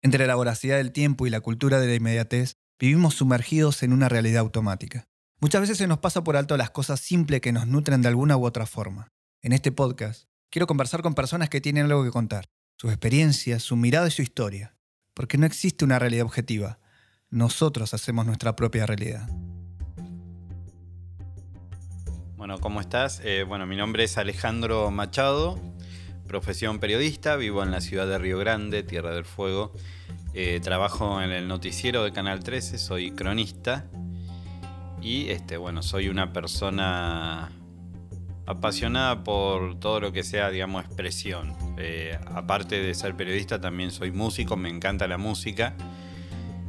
[0.00, 4.08] Entre la voracidad del tiempo y la cultura de la inmediatez, vivimos sumergidos en una
[4.08, 5.08] realidad automática.
[5.40, 8.36] Muchas veces se nos pasa por alto las cosas simples que nos nutren de alguna
[8.36, 9.08] u otra forma.
[9.42, 13.74] En este podcast, quiero conversar con personas que tienen algo que contar, sus experiencias, su
[13.74, 14.76] mirada y su historia.
[15.14, 16.78] Porque no existe una realidad objetiva.
[17.30, 19.28] Nosotros hacemos nuestra propia realidad.
[22.36, 23.20] Bueno, ¿cómo estás?
[23.24, 25.60] Eh, bueno, mi nombre es Alejandro Machado,
[26.28, 29.72] profesión periodista, vivo en la ciudad de Río Grande, Tierra del Fuego.
[30.34, 33.86] Eh, trabajo en el noticiero de Canal 13, soy cronista
[35.02, 37.50] y este, bueno, soy una persona
[38.46, 41.56] apasionada por todo lo que sea, digamos, expresión.
[41.78, 45.74] Eh, aparte de ser periodista, también soy músico, me encanta la música.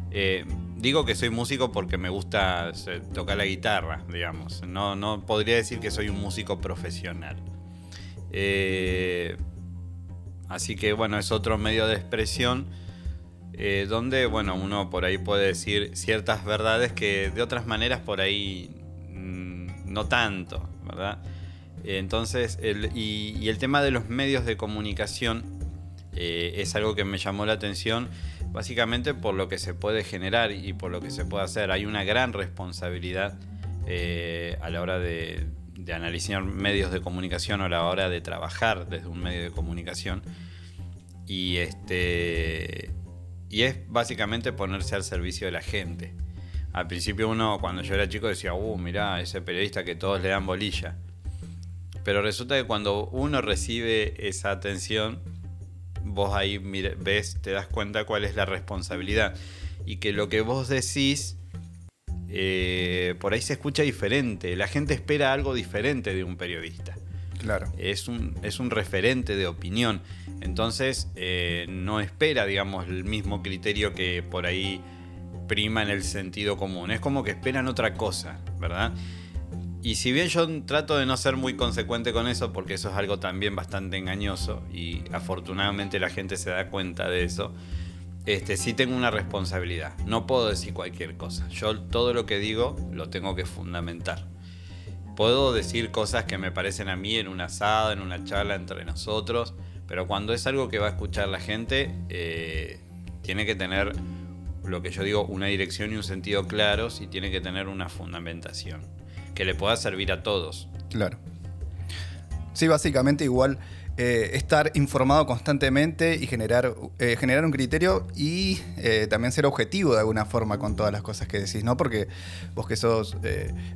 [0.10, 0.46] Eh,
[0.78, 2.72] digo que soy músico porque me gusta
[3.14, 4.66] tocar la guitarra, digamos.
[4.66, 7.38] No, no podría decir que soy un músico profesional.
[10.50, 12.66] Así que bueno, es otro medio de expresión
[13.54, 18.20] eh, donde bueno, uno por ahí puede decir ciertas verdades que de otras maneras por
[18.20, 18.70] ahí
[19.12, 21.20] mm, no tanto, ¿verdad?
[21.84, 22.60] Entonces,
[22.94, 25.44] y, el tema de los medios de comunicación
[26.14, 28.10] eh, es algo que me llamó la atención
[28.52, 31.72] básicamente por lo que se puede generar y por lo que se puede hacer.
[31.72, 33.38] Hay una gran responsabilidad
[33.88, 35.48] eh, a la hora de,
[35.90, 40.22] de analizar medios de comunicación o la hora de trabajar desde un medio de comunicación.
[41.26, 42.92] Y, este,
[43.50, 46.14] y es básicamente ponerse al servicio de la gente.
[46.74, 50.30] Al principio uno, cuando yo era chico, decía, uh, mirá, ese periodista que todos le
[50.30, 50.96] dan bolilla.
[52.04, 55.24] Pero resulta que cuando uno recibe esa atención,
[56.04, 59.34] vos ahí ves, te das cuenta cuál es la responsabilidad.
[59.88, 61.39] Y que lo que vos decís
[62.32, 64.56] eh, por ahí se escucha diferente.
[64.56, 66.96] La gente espera algo diferente de un periodista.
[67.40, 67.72] Claro.
[67.78, 70.02] Es un, es un referente de opinión.
[70.42, 74.82] Entonces, eh, no espera, digamos, el mismo criterio que por ahí
[75.48, 76.92] prima en el sentido común.
[76.92, 78.94] Es como que esperan otra cosa, ¿verdad?
[79.82, 82.96] Y si bien yo trato de no ser muy consecuente con eso, porque eso es
[82.96, 87.54] algo también bastante engañoso, y afortunadamente la gente se da cuenta de eso,
[88.26, 89.98] este, sí tengo una responsabilidad.
[90.06, 91.48] No puedo decir cualquier cosa.
[91.50, 94.28] Yo todo lo que digo lo tengo que fundamentar.
[95.16, 98.86] Puedo decir cosas que me parecen a mí en una asada, en una charla entre
[98.86, 99.54] nosotros,
[99.88, 102.80] pero cuando es algo que va a escuchar la gente, eh,
[103.22, 103.94] tiene que tener
[104.64, 107.90] lo que yo digo, una dirección y un sentido claros y tiene que tener una
[107.90, 108.82] fundamentación
[109.34, 110.68] que le pueda servir a todos.
[110.90, 111.18] Claro.
[112.54, 113.58] Sí, básicamente igual
[114.02, 119.92] eh, estar informado constantemente y generar, eh, generar un criterio y eh, también ser objetivo
[119.92, 121.76] de alguna forma con todas las cosas que decís, ¿no?
[121.76, 122.08] Porque
[122.56, 123.18] vos que sos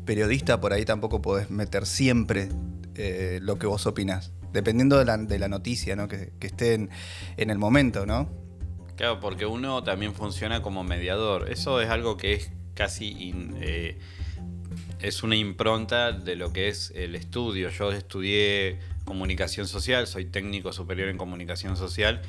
[0.06, 2.48] periodista por ahí tampoco podés meter siempre
[3.42, 6.08] lo que vos opinás, dependiendo de la, noticia, ¿no?
[6.08, 6.90] Que, esté en,
[7.36, 8.30] el momento, ¿no?
[8.96, 11.52] Claro, porque uno también funciona como mediador.
[11.52, 13.34] Eso es algo que es casi...
[15.02, 17.68] es una impronta de lo que es el estudio.
[17.68, 22.22] Yo estudié comunicación social, soy técnico superior en comunicación social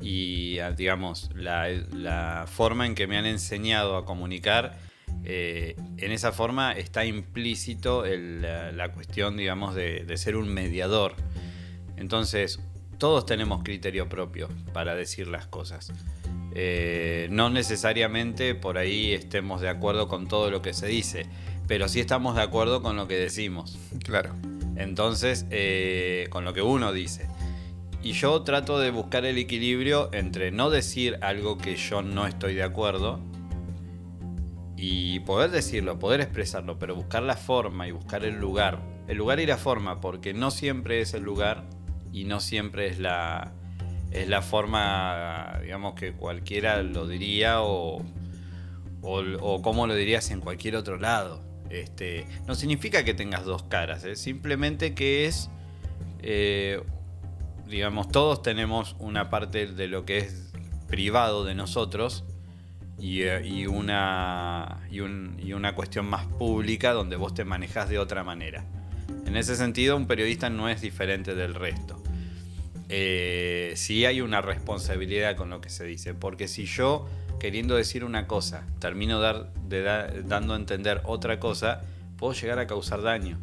[0.00, 4.78] y ah, digamos, la, forma en que me han enseñado a comunicar,
[5.24, 11.14] eh, en esa forma está implícito la, cuestión, digamos, de, ser un mediador.
[11.96, 12.60] Entonces,
[12.98, 15.92] todos tenemos criterio propio para decir las cosas.
[16.54, 21.26] Eh, no necesariamente por ahí estemos de acuerdo con todo lo que se dice,
[21.68, 23.78] pero sí estamos de acuerdo con lo que decimos.
[24.02, 24.34] Claro.
[24.80, 27.28] Entonces, eh, con lo que uno dice.
[28.02, 32.54] Y yo trato de buscar el equilibrio entre no decir algo que yo no estoy
[32.54, 33.20] de acuerdo
[34.78, 38.80] y poder decirlo, poder expresarlo, pero buscar la forma y buscar el lugar.
[39.06, 41.64] El lugar y la forma, porque no siempre es el lugar
[42.10, 43.52] y no siempre es la,
[44.10, 48.02] es la forma, digamos, que cualquiera lo diría o,
[49.02, 51.49] o como lo dirías en cualquier otro lado.
[51.70, 54.16] Este, no significa que tengas dos caras, ¿eh?
[54.16, 55.50] simplemente que es,
[56.20, 56.82] eh,
[57.68, 60.52] digamos, todos tenemos una parte de lo que es
[60.88, 62.24] privado de nosotros
[62.98, 64.98] y, eh, una, y,
[65.52, 68.64] una cuestión más pública donde vos te manejas de otra manera.
[69.24, 72.02] En ese sentido, un periodista no es diferente del resto.
[72.88, 77.08] sí hay una responsabilidad con lo que se dice, porque si yo
[77.40, 79.82] queriendo decir una cosa, termino dar, de
[80.24, 81.82] dando a entender otra cosa,
[82.16, 83.38] puedo llegar a causar daño.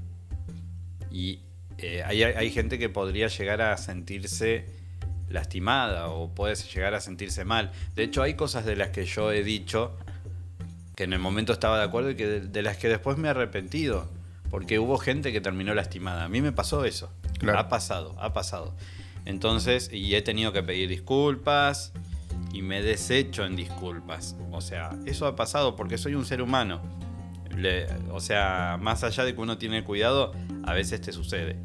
[1.12, 1.42] Y
[1.80, 4.66] eh, hay, gente que podría llegar a sentirse
[5.30, 7.72] lastimada o puede llegar a sentirse mal.
[7.96, 9.98] De hecho, hay cosas de las que yo he dicho
[10.96, 13.32] que en el momento estaba de acuerdo y que de, las que después me he
[13.32, 14.10] arrepentido.
[14.50, 16.24] Porque hubo gente que terminó lastimada.
[16.24, 17.12] A mí me pasó eso.
[17.54, 18.74] Ha pasado, ha pasado.
[19.26, 21.92] Entonces, y he tenido que pedir disculpas
[22.54, 24.36] y me desecho en disculpas.
[24.52, 26.82] O sea, eso ha pasado porque soy un ser humano.
[28.12, 30.34] o sea, más allá de que uno tiene cuidado,
[30.64, 31.58] a veces te sucede.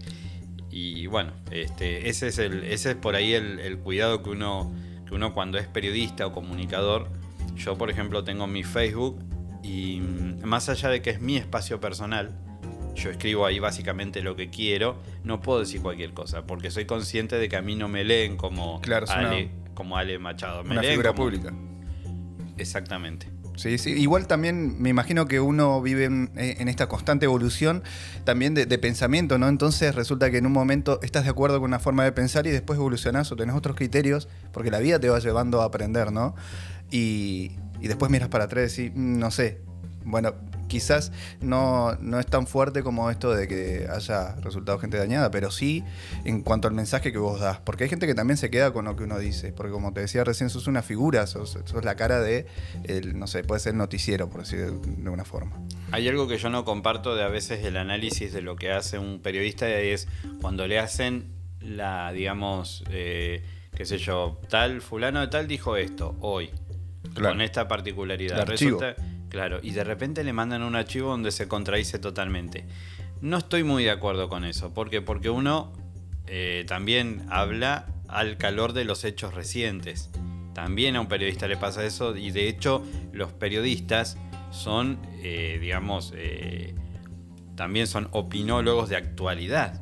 [0.70, 4.72] Y bueno, este, ese, es el, ese es por ahí el, cuidado que uno,
[5.06, 7.08] que uno cuando es periodista o comunicador.
[7.56, 9.22] Yo, por ejemplo, tengo mi Facebook
[9.62, 12.32] y mm, más allá de que es mi espacio personal,
[12.94, 17.36] yo escribo ahí básicamente lo que quiero, no puedo decir cualquier cosa, porque soy consciente
[17.36, 20.62] de que a mí no me leen como Ale, como Ale Machado.
[20.62, 21.52] Una figura pública.
[22.56, 23.28] Exactamente.
[23.56, 23.90] Sí, sí.
[23.90, 26.30] Igual también me imagino que uno vive en,
[26.68, 27.82] esta constante evolución
[28.24, 29.48] también de, pensamiento, ¿no?
[29.48, 32.50] Entonces resulta que en un momento estás de acuerdo con una forma de pensar y
[32.50, 36.34] después evolucionás o tenés otros criterios, porque la vida te va llevando a aprender, ¿no?
[36.90, 39.60] Y, y después miras para atrás y decís, mm, no sé,
[40.04, 40.34] bueno,
[40.72, 45.50] quizás no, no, es tan fuerte como esto de que haya resultado gente dañada, pero
[45.50, 45.84] sí
[46.24, 47.58] en cuanto al mensaje que vos das.
[47.60, 49.52] Porque hay gente que también se queda con lo que uno dice.
[49.52, 52.46] Porque como te decía recién, sos una figura, sos, la cara de,
[52.84, 55.60] el, no sé, puede ser noticiero, por decir de, una forma.
[55.90, 58.98] Hay algo que yo no comparto de a veces el análisis de lo que hace
[58.98, 60.08] un periodista y es
[60.40, 63.44] cuando le hacen la, digamos, eh,
[63.76, 66.50] qué sé yo, tal, fulano de tal dijo esto hoy.
[67.14, 68.46] Con esta particularidad.
[68.46, 68.96] Resulta,
[69.32, 72.66] Claro, y de repente le mandan un archivo donde se contradice totalmente.
[73.22, 74.74] No estoy muy de acuerdo con eso.
[74.74, 75.00] ¿Por qué?
[75.00, 75.72] Porque uno
[76.26, 80.10] eh, también habla al calor de los hechos recientes.
[80.52, 82.84] También a un periodista le pasa eso y de hecho
[83.14, 84.18] los periodistas
[84.50, 86.74] son, eh, digamos, eh,
[87.54, 89.80] también son opinólogos de actualidad.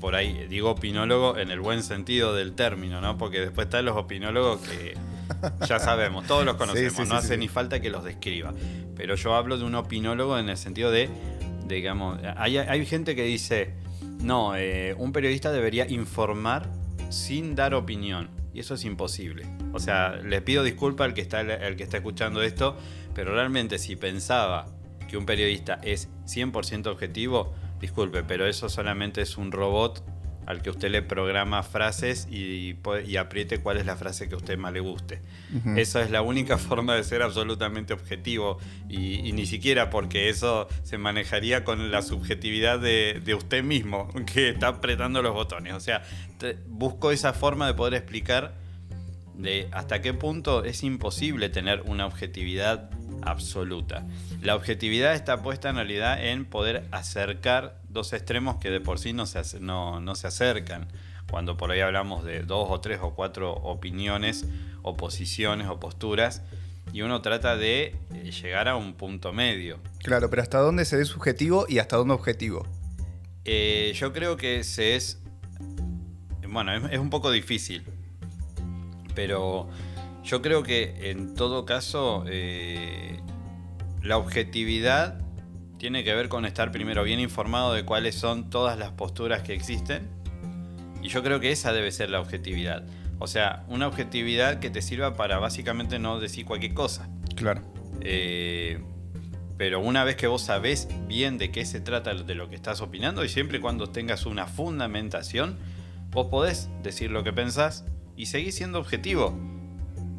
[0.00, 3.16] por ahí digo opinólogo en el buen sentido del término, ¿no?
[3.18, 4.94] Porque después están los opinólogos que
[5.68, 8.52] ya sabemos, todos los conocemos, no hace ni falta que los describa.
[8.94, 11.08] Pero yo hablo de un opinólogo en el sentido de,
[11.66, 13.74] digamos, hay, gente que dice,
[14.20, 16.68] no, eh, un periodista debería informar
[17.10, 18.30] sin dar opinión.
[18.52, 19.46] Y eso es imposible.
[19.74, 22.76] O sea, le pido disculpa al que está, al que está escuchando esto,
[23.14, 24.66] pero realmente si pensaba
[25.08, 30.02] que un periodista es 100% objetivo, disculpe, pero eso solamente es un robot
[30.46, 32.76] al que usted le programa frases y,
[33.06, 35.20] y, apriete cuál es la frase que a usted más le guste.
[35.76, 38.58] Esa es la única forma de ser absolutamente objetivo
[38.88, 44.68] y, ni siquiera porque eso se manejaría con la subjetividad de, usted mismo que está
[44.68, 45.74] apretando los botones.
[45.74, 46.02] O sea,
[46.68, 48.54] busco esa forma de poder explicar
[49.34, 52.88] de hasta qué punto es imposible tener una objetividad
[53.22, 54.06] absoluta.
[54.46, 59.12] La objetividad está puesta en realidad en poder acercar dos extremos que de por sí
[59.12, 60.86] no se, no, se acercan.
[61.28, 64.44] Cuando por ahí hablamos de dos o tres o cuatro opiniones
[64.82, 66.44] o posiciones o posturas,
[66.92, 69.80] y uno trata de eh, llegar a un punto medio.
[70.04, 72.68] Claro, pero ¿hasta dónde se ve subjetivo y hasta dónde objetivo?
[73.44, 75.20] Eh, yo creo que se es.
[76.48, 77.82] Bueno, es, un poco difícil.
[79.12, 79.68] Pero
[80.22, 83.20] yo creo que en todo caso, eh,
[84.06, 85.20] la objetividad
[85.78, 89.52] tiene que ver con estar primero bien informado de cuáles son todas las posturas que
[89.52, 90.08] existen.
[91.02, 92.84] Y yo creo que esa debe ser la objetividad.
[93.18, 97.08] O sea, una objetividad que te sirva para básicamente no decir cualquier cosa.
[97.34, 97.62] Claro.
[98.00, 98.80] Eh,
[99.58, 102.80] pero una vez que vos sabés bien de qué se trata de lo que estás
[102.80, 105.58] opinando y siempre y cuando tengas una fundamentación,
[106.10, 107.84] vos podés decir lo que pensás
[108.16, 109.36] y seguir siendo objetivo.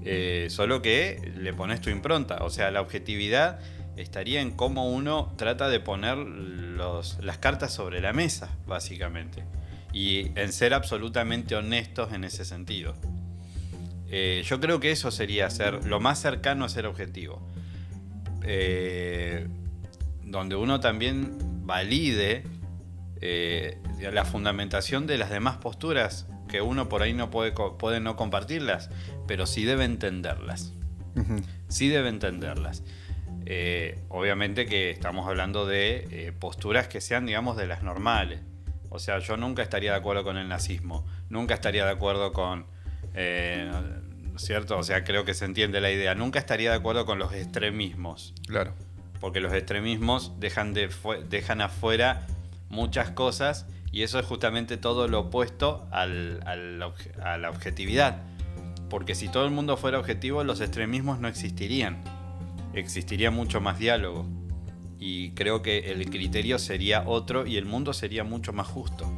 [0.03, 2.37] Eh, solo que le pones tu impronta.
[2.41, 3.59] O sea, la objetividad
[3.97, 9.43] estaría en cómo uno trata de poner las cartas sobre la mesa, básicamente.
[9.93, 12.93] Y en ser absolutamente honestos en ese sentido.
[14.09, 17.41] Eh, yo creo que eso sería ser lo más cercano a ser objetivo.
[18.43, 19.47] Eh,
[20.23, 22.43] donde uno también valide
[23.21, 28.15] eh, la fundamentación de las demás posturas que uno por ahí no puede, puede no
[28.15, 28.89] compartirlas,
[29.27, 30.73] pero sí debe entenderlas.
[31.67, 32.83] Sí debe entenderlas.
[33.49, 38.41] Eh, obviamente que estamos hablando de eh, posturas que sean, digamos, de las normales.
[38.89, 42.65] O sea, yo nunca estaría de acuerdo con el nazismo, nunca estaría de acuerdo con...
[43.13, 43.71] Eh,
[44.35, 44.77] ¿Cierto?
[44.77, 46.13] O sea, creo que se entiende la idea.
[46.13, 48.35] Nunca estaría de acuerdo con los extremismos.
[48.47, 48.73] Claro.
[49.21, 50.89] Porque los extremismos dejan, de
[51.29, 52.27] dejan afuera
[52.69, 58.21] muchas cosas y eso es justamente todo lo opuesto a la objetividad.
[58.89, 62.03] Porque si todo el mundo fuera objetivo, los extremismos no existirían
[62.79, 64.25] existiría mucho más diálogo.
[64.99, 69.11] Y creo que el criterio sería otro y el mundo sería mucho más justo.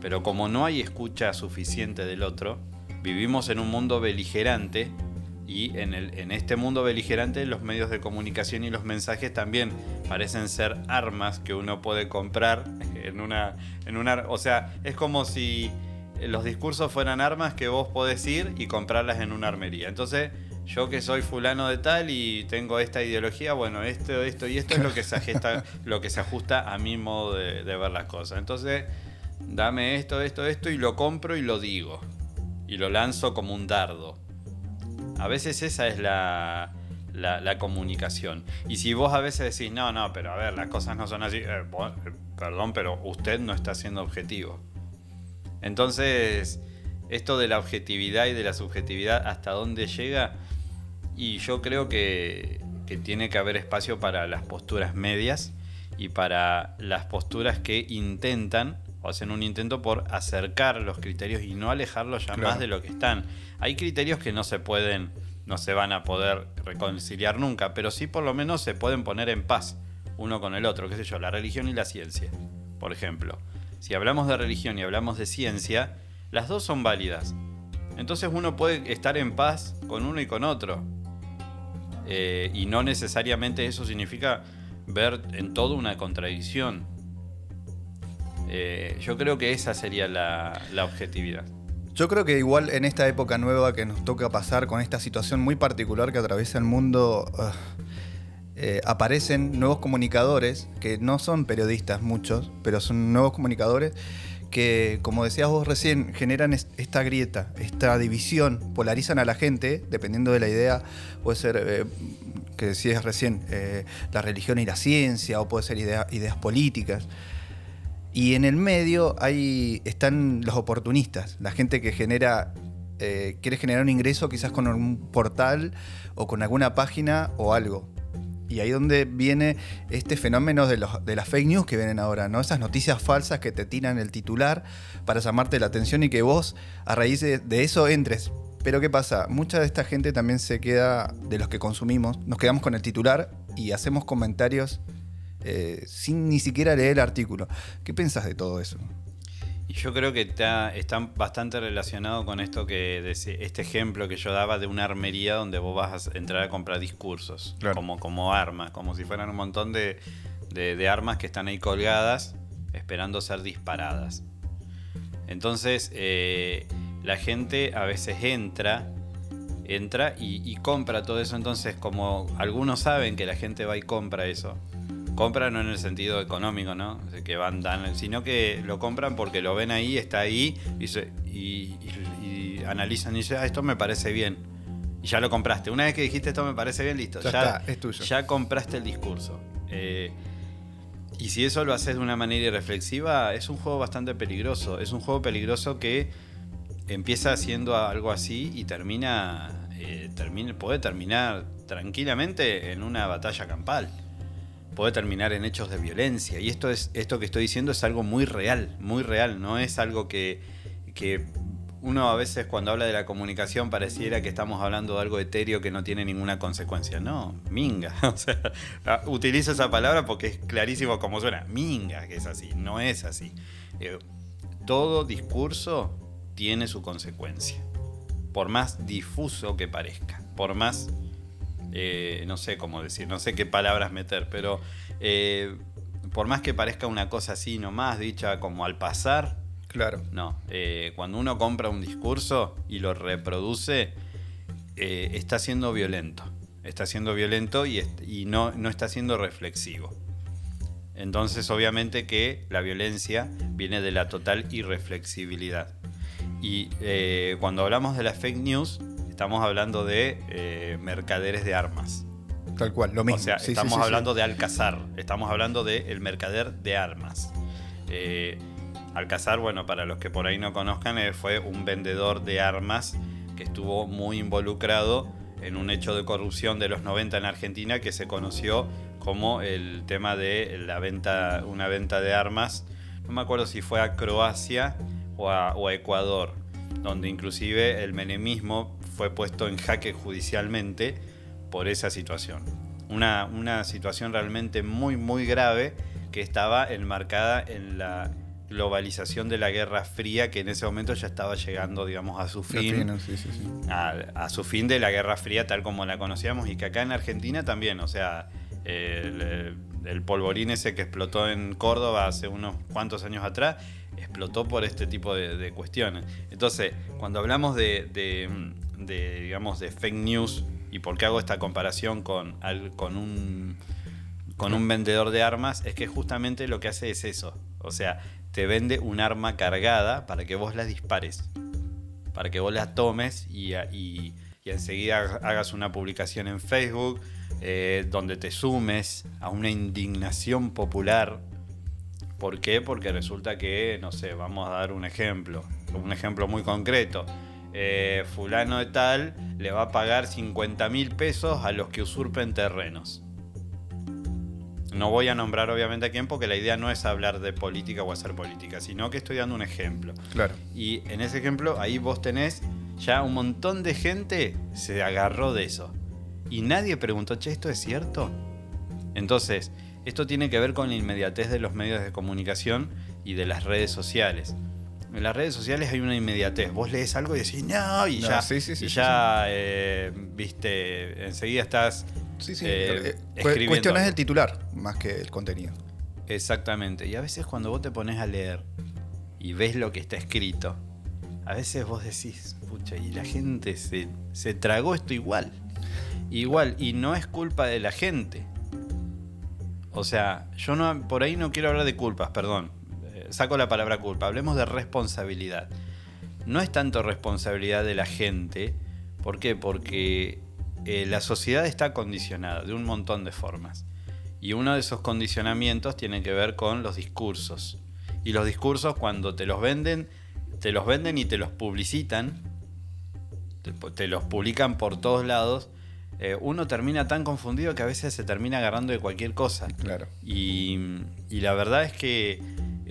[0.00, 2.58] Pero como no hay escucha suficiente del otro,
[3.02, 4.90] vivimos en un mundo beligerante
[5.46, 9.70] y en, el, en este mundo beligerante los medios de comunicación y los mensajes también
[10.08, 12.64] parecen ser armas que uno puede comprar
[12.94, 13.56] en una...
[13.86, 15.70] En una o sea, es como si
[16.20, 19.88] los discursos fueran armas que vos podés ir y comprarlas en una armería.
[19.88, 20.30] Entonces,
[20.66, 24.74] yo que soy fulano de tal y tengo esta ideología, bueno, esto, esto y esto
[24.74, 28.04] es lo que se ajusta, lo que se ajusta a mi modo de, ver las
[28.04, 28.38] cosas.
[28.38, 28.84] Entonces,
[29.40, 32.00] dame esto, esto, esto y lo compro y lo digo.
[32.68, 34.18] Y lo lanzo como un dardo.
[35.18, 36.72] A veces esa es la,
[37.12, 38.44] la, comunicación.
[38.68, 41.22] Y si vos a veces decís, no, no, pero a ver, las cosas no son
[41.22, 44.58] así, eh, eh, perdón, pero usted no está siendo objetivo.
[45.60, 46.60] Entonces,
[47.10, 50.34] esto de la objetividad y de la subjetividad, ¿hasta dónde llega?
[51.22, 52.60] Y yo creo que,
[53.04, 55.52] tiene que haber espacio para las posturas medias
[55.96, 61.54] y para las posturas que intentan o hacen un intento por acercar los criterios y
[61.54, 63.24] no alejarlos ya más de lo que están.
[63.60, 65.12] Hay criterios que no se pueden,
[65.46, 69.28] no se van a poder reconciliar nunca, pero sí por lo menos se pueden poner
[69.28, 69.78] en paz
[70.16, 72.32] uno con el otro, qué sé yo, la religión y la ciencia,
[72.80, 73.38] por ejemplo.
[73.78, 75.98] Si hablamos de religión y hablamos de ciencia,
[76.32, 77.32] las dos son válidas.
[77.96, 80.82] Entonces uno puede estar en paz con uno y con otro.
[82.06, 84.42] Eh, y no necesariamente eso significa
[84.86, 86.86] ver en todo una contradicción.
[88.48, 91.44] Eh, yo creo que esa sería la, objetividad.
[91.94, 95.40] Yo creo que igual en esta época nueva que nos toca pasar con esta situación
[95.40, 97.30] muy particular que atraviesa el mundo,
[98.56, 103.92] eh, aparecen nuevos comunicadores, que no son periodistas muchos, pero son nuevos comunicadores
[104.52, 110.30] que, como decías vos recién, generan esta grieta, esta división, polarizan a la gente, dependiendo
[110.30, 110.82] de la idea,
[111.24, 111.84] puede ser, eh,
[112.56, 117.08] que decías recién, eh, la religión y la ciencia, o puede ser ideas políticas.
[118.12, 122.54] Y en el medio hay, están los oportunistas, la gente que genera,
[123.00, 125.72] eh, quiere generar un ingreso quizás con un portal
[126.14, 127.91] o con alguna página o algo.
[128.52, 129.56] Y ahí donde viene
[129.88, 132.38] este fenómeno de, los, de las fake news que vienen ahora, ¿no?
[132.38, 134.64] Esas noticias falsas que te tiran el titular
[135.06, 136.54] para llamarte la atención y que vos,
[136.84, 138.30] a raíz de, eso, entres.
[138.62, 139.26] Pero ¿qué pasa?
[139.28, 142.82] Mucha de esta gente también se queda, de los que consumimos, nos quedamos con el
[142.82, 144.80] titular y hacemos comentarios
[145.44, 147.48] eh, sin ni siquiera leer el artículo.
[147.84, 148.78] ¿Qué pensás de todo eso?
[149.68, 150.72] Y yo creo que está,
[151.16, 155.74] bastante relacionado con esto que este ejemplo que yo daba de una armería donde vos
[155.74, 159.98] vas a entrar a comprar discursos, como, como armas, como si fueran un montón de,
[160.88, 162.34] armas que están ahí colgadas
[162.72, 164.22] esperando ser disparadas.
[165.28, 166.66] Entonces, eh,
[167.02, 168.92] la gente a veces entra,
[169.64, 171.36] entra y, y, compra todo eso.
[171.36, 174.58] Entonces, como algunos saben que la gente va y compra eso,
[175.14, 177.00] compran no en el sentido económico, ¿no?
[177.24, 181.74] Que van dan, sino que lo compran porque lo ven ahí, está ahí y,
[182.66, 184.38] analizan y dicen, ah, esto me parece bien.
[185.02, 185.70] Y ya lo compraste.
[185.70, 187.20] Una vez que dijiste esto me parece bien, listo.
[187.20, 188.04] Ya, está, es tuyo.
[188.04, 189.40] Ya compraste el discurso.
[189.68, 190.12] Eh,
[191.18, 194.78] y si eso lo haces de una manera irreflexiva, es un juego bastante peligroso.
[194.78, 196.10] Es un juego peligroso que
[196.86, 204.01] empieza haciendo algo así y termina, eh, termina puede terminar tranquilamente en una batalla campal
[204.74, 206.40] puede terminar en hechos de violencia.
[206.40, 209.78] Y esto, es, esto que estoy diciendo es algo muy real, muy real, no es
[209.78, 210.40] algo que,
[210.94, 211.26] que
[211.82, 215.60] uno a veces cuando habla de la comunicación pareciera que estamos hablando de algo etéreo
[215.60, 217.00] que no tiene ninguna consecuencia.
[217.00, 217.94] No, minga.
[218.02, 218.40] O sea,
[219.06, 221.44] utilizo esa palabra porque es clarísimo cómo suena.
[221.48, 223.32] Minga, que es así, no es así.
[223.80, 223.98] Eh,
[224.64, 225.98] todo discurso
[226.34, 227.62] tiene su consecuencia.
[228.32, 230.88] Por más difuso que parezca, por más
[231.72, 234.60] eh, no sé cómo decir, no sé qué palabras meter, pero
[235.00, 235.56] eh,
[236.12, 239.38] por más que parezca una cosa así nomás, dicha como al pasar,
[239.68, 240.02] claro.
[240.12, 243.94] No, eh, cuando uno compra un discurso y lo reproduce,
[244.76, 246.24] está siendo violento.
[246.64, 249.94] Está siendo violento y, y no, no está siendo reflexivo.
[250.94, 255.74] Entonces, obviamente que la violencia viene de la total irreflexibilidad.
[256.40, 256.68] Y
[257.40, 258.80] cuando hablamos de las fake news,
[259.22, 262.04] estamos hablando de eh, mercaderes de armas.
[262.58, 263.20] Tal cual, lo mismo.
[263.20, 267.32] O sea, estamos hablando de Alcazar, estamos hablando del el mercader de armas.
[267.88, 268.40] Eh,
[268.94, 272.96] Alcazar, bueno, para los que por ahí no conozcan, eh, fue un vendedor de armas
[273.36, 275.06] que estuvo muy involucrado
[275.40, 278.66] en un hecho de corrupción de los 90 en Argentina que se conoció
[278.98, 282.64] como el tema de la venta, una venta de armas.
[283.04, 284.76] No me acuerdo si fue a Croacia
[285.16, 286.34] o a, o a Ecuador,
[286.82, 290.94] donde inclusive el menemismo fue puesto en jaque judicialmente
[291.50, 292.44] por esa situación.
[292.88, 295.74] Una, una situación realmente muy, muy grave
[296.10, 298.10] que estaba enmarcada en la
[298.52, 302.42] globalización de la Guerra Fría que en ese momento ya estaba llegando, digamos, a su
[302.42, 302.90] fin.
[303.68, 306.92] A, su fin de la Guerra Fría tal como la conocíamos y que acá en
[306.92, 308.28] Argentina también, o sea,
[308.64, 309.56] el,
[310.04, 313.56] polvorín ese que explotó en Córdoba hace unos cuantos años atrás,
[313.96, 316.04] explotó por este tipo de, cuestiones.
[316.30, 318.28] Entonces, cuando hablamos de, de,
[318.86, 322.36] digamos, de fake news, y por qué hago esta comparación con,
[322.76, 323.56] con, un,
[324.36, 327.38] con un vendedor de armas, es que justamente lo que hace es eso.
[327.58, 328.00] O sea,
[328.32, 331.28] te vende un arma cargada para que vos la dispares,
[332.14, 337.00] para que vos la tomes y, y, enseguida hagas una publicación en Facebook
[337.40, 341.20] eh, donde te sumes a una indignación popular.
[342.18, 342.60] ¿Por qué?
[342.60, 347.04] Porque resulta que, no sé, vamos a dar un ejemplo, un ejemplo muy concreto.
[347.54, 352.34] Eh, fulano de tal le va a pagar 50 mil pesos a los que usurpen
[352.34, 353.02] terrenos.
[354.72, 357.82] No voy a nombrar obviamente a quién porque la idea no es hablar de política
[357.82, 359.92] o hacer política, sino que estoy dando un ejemplo.
[360.12, 360.34] Claro.
[360.54, 362.42] Y en ese ejemplo ahí vos tenés
[362.78, 365.74] ya un montón de gente se agarró de eso.
[366.30, 368.10] Y nadie preguntó, che, ¿esto es cierto?
[368.94, 369.52] Entonces,
[369.84, 372.70] esto tiene que ver con la inmediatez de los medios de comunicación
[373.04, 374.34] y de las redes sociales.
[374.94, 376.52] En las redes sociales hay una inmediatez.
[376.52, 381.86] Vos lees algo y decís, no, y ya, y ya eh, viste, enseguida estás
[382.22, 382.44] Sí, sí.
[382.48, 385.52] Eh, eh cuestiones el titular más que el contenido.
[386.06, 386.86] Exactamente.
[386.86, 388.44] Y a veces cuando vos te pones a leer
[389.18, 390.56] y ves lo que está escrito,
[391.26, 395.32] a veces vos decís, pucha, y la gente se, se tragó esto igual.
[396.10, 398.24] Igual, y no es culpa de la gente.
[399.72, 402.52] O sea, yo no, por ahí no quiero hablar de culpas, perdón.
[403.12, 404.06] Saco la palabra culpa.
[404.06, 405.48] Hablemos de responsabilidad.
[406.26, 408.54] No es tanto responsabilidad de la gente.
[409.02, 409.36] ¿Por qué?
[409.36, 410.20] Porque
[410.64, 413.66] eh, la sociedad está condicionada de un montón de formas.
[414.20, 417.58] Y uno de esos condicionamientos tiene que ver con los discursos.
[418.04, 419.88] Y los discursos cuando te los venden,
[420.40, 422.22] te los venden y te los publicitan,
[423.74, 425.50] te, los publican por todos lados,
[425.98, 429.48] eh, uno termina tan confundido que a veces se termina agarrando de cualquier cosa.
[429.48, 429.86] Claro.
[430.02, 430.58] Y,
[431.10, 432.20] la verdad es que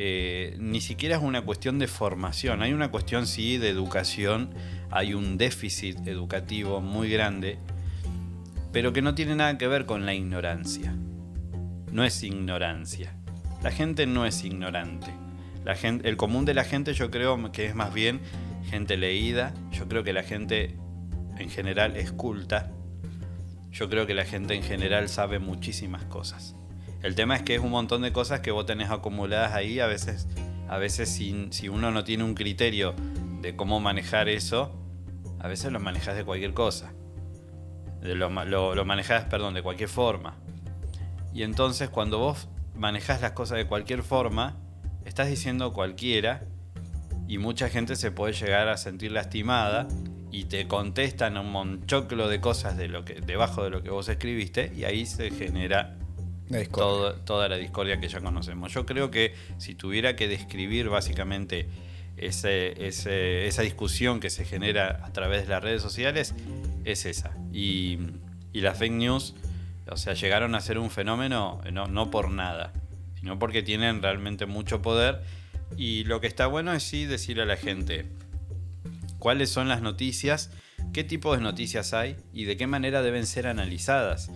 [0.04, 4.50] eh, ni siquiera es una cuestión de formación, hay una cuestión sí de educación,
[4.90, 7.60] hay un déficit educativo muy grande
[8.72, 10.96] pero que no tiene nada que ver con la ignorancia.
[11.92, 13.14] No es ignorancia.
[13.62, 15.12] La gente no es ignorante.
[15.66, 18.22] La gente, el común de la gente yo creo que es más bien
[18.70, 19.54] gente leída.
[19.72, 20.78] Yo creo que la gente
[21.38, 22.72] en general es culta.
[23.72, 26.56] Yo creo que la gente en general sabe muchísimas cosas.
[27.04, 29.80] El tema es que es un montón de cosas que vos tenés acumuladas ahí.
[29.80, 30.28] A veces,
[30.70, 32.94] a veces si, uno no tiene un criterio
[33.42, 34.72] de cómo manejar eso,
[35.40, 36.94] a veces lo manejas de cualquier cosa
[38.02, 40.36] lo, manejás, perdón, de cualquier forma.
[41.34, 44.58] Y entonces cuando vos manejás las cosas de cualquier forma,
[45.06, 46.44] estás diciendo cualquiera
[47.28, 49.88] y mucha gente se puede llegar a sentir lastimada
[50.32, 54.10] y te contestan un monchoclo de cosas de lo que, debajo de lo que vos
[54.10, 55.98] escribiste y ahí se genera
[56.72, 58.74] toda la discordia que ya conocemos.
[58.74, 61.68] Yo creo que si tuviera que describir básicamente
[62.18, 66.36] esa discusión que se genera a través de las redes sociales,
[66.86, 67.36] es esa.
[67.52, 68.00] Y,
[68.54, 69.34] las fake news,
[69.90, 72.74] o sea, llegaron a ser un fenómeno no, no por nada,
[73.20, 75.22] sino porque tienen realmente mucho poder.
[75.78, 78.06] Y lo que está bueno es sí decir a la gente
[79.20, 80.52] cuáles son las noticias,
[80.94, 84.30] qué tipo de noticias hay y de qué manera deben ser analizadas.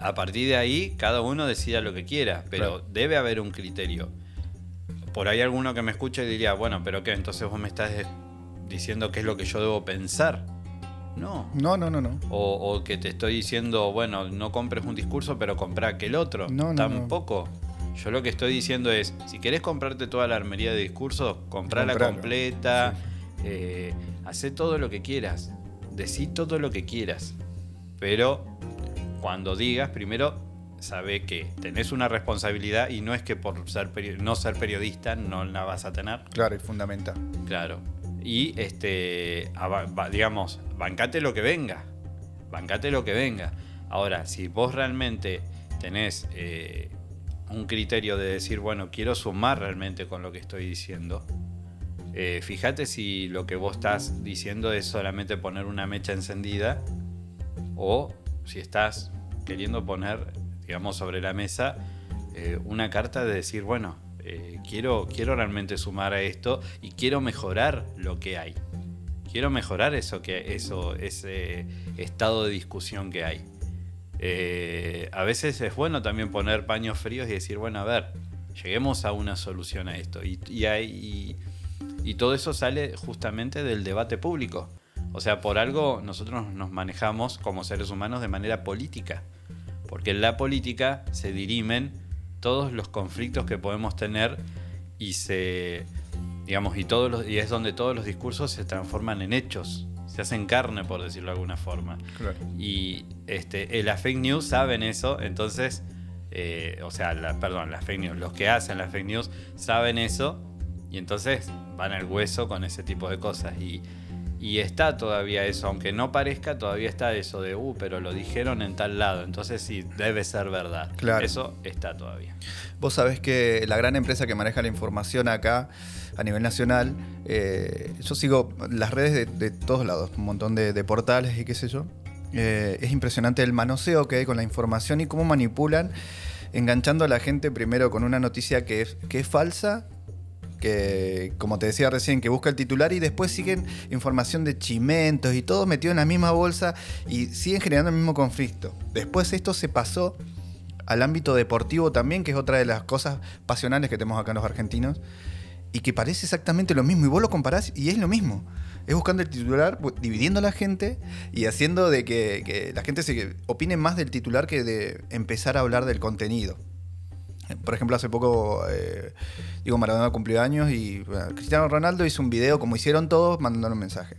[0.00, 4.08] A partir de ahí, cada uno decida lo que quiera, pero debe haber un criterio.
[5.12, 7.12] Por ahí alguno que me escuche diría, bueno, pero ¿qué?
[7.12, 7.90] Entonces vos me estás
[8.68, 10.46] diciendo qué es lo que yo debo pensar.
[11.16, 11.50] No.
[11.54, 12.18] No, no, no, no.
[12.30, 16.48] O, que te estoy diciendo, bueno, no compres un discurso, pero compra aquel otro.
[16.48, 16.74] No, no.
[16.76, 17.48] Tampoco.
[18.02, 21.98] Yo lo que estoy diciendo es, si querés comprarte toda la armería de discursos, comprala
[21.98, 22.94] completa,
[23.44, 23.92] eh,
[24.24, 25.52] hacé todo lo que quieras,
[25.92, 27.34] decí todo lo que quieras.
[27.98, 28.44] Pero
[29.20, 30.38] cuando digas, primero,
[30.80, 33.90] sabe que tenés una responsabilidad y no es que por ser
[34.22, 36.24] no ser periodista no la vas a tener.
[36.32, 37.14] Claro, es fundamental.
[37.46, 37.80] Claro
[38.22, 39.50] y este,
[40.10, 41.84] digamos, bancate lo que venga,
[42.50, 43.52] bancate lo que venga.
[43.88, 45.40] Ahora, si vos realmente
[45.80, 46.90] tenés eh,
[47.50, 51.24] un criterio de decir, bueno, quiero sumar realmente con lo que estoy diciendo,
[52.12, 56.82] eh, fíjate si lo que vos estás diciendo es solamente poner una mecha encendida
[57.76, 58.14] o
[58.50, 59.12] si estás
[59.46, 60.32] queriendo poner,
[60.66, 61.78] digamos, sobre la mesa
[62.34, 67.20] eh, una carta de decir, bueno, eh, quiero, quiero realmente sumar a esto y quiero
[67.20, 68.54] mejorar lo que hay.
[69.30, 73.44] Quiero mejorar eso que, eso, ese estado de discusión que hay.
[74.18, 78.06] Eh, a veces es bueno también poner paños fríos y decir, bueno, a ver,
[78.62, 80.24] lleguemos a una solución a esto.
[80.24, 81.36] Y, y,
[82.04, 84.68] y todo eso sale justamente del debate público.
[85.12, 89.22] O sea, por algo nosotros nos manejamos como seres humanos de manera política.
[89.88, 91.92] Porque en la política se dirimen
[92.40, 94.38] todos los conflictos que podemos tener
[94.98, 95.86] y se
[96.46, 100.22] digamos y todos los, y es donde todos los discursos se transforman en hechos se
[100.22, 101.98] hacen carne por decirlo de alguna forma
[102.58, 105.82] y este eh, las fake news saben eso entonces
[106.30, 109.98] eh, o sea la, perdón las fake news los que hacen las fake news saben
[109.98, 110.40] eso
[110.90, 113.82] y entonces van al hueso con ese tipo de cosas y
[114.40, 118.62] y está todavía eso, aunque no parezca, todavía está eso de, uh, pero lo dijeron
[118.62, 120.90] en tal lado, entonces sí, debe ser verdad.
[120.96, 121.24] Claro.
[121.24, 122.34] Eso está todavía.
[122.80, 125.68] Vos sabés que la gran empresa que maneja la información acá
[126.16, 126.94] a nivel nacional,
[127.26, 131.68] eh, yo sigo las redes de, todos lados, un montón de, portales y qué sé
[131.68, 131.84] yo.
[132.32, 135.90] Eh, es impresionante el manoseo que hay con la información y cómo manipulan,
[136.54, 139.86] enganchando a la gente primero con una noticia que es, que es falsa
[140.60, 145.34] que, como te decía recién, que busca el titular y después siguen información de chimentos
[145.34, 146.74] y todo metido en la misma bolsa
[147.08, 148.74] y siguen generando el mismo conflicto.
[148.92, 150.16] Después esto se pasó
[150.86, 154.36] al ámbito deportivo también, que es otra de las cosas pasionales que tenemos acá en
[154.36, 155.00] los argentinos,
[155.72, 157.06] y que parece exactamente lo mismo.
[157.06, 158.44] Y vos lo comparás y es lo mismo.
[158.86, 160.98] Es buscando el titular, dividiendo a la gente
[161.32, 165.56] y haciendo de que, que la gente se opine más del titular que de empezar
[165.56, 166.58] a hablar del contenido.
[167.56, 169.14] Por ejemplo, hace poco, eh,
[169.64, 173.78] digo, Maradona cumplió años y Cristiano Ronaldo hizo un video, como hicieron todos, mandando un
[173.78, 174.16] mensaje.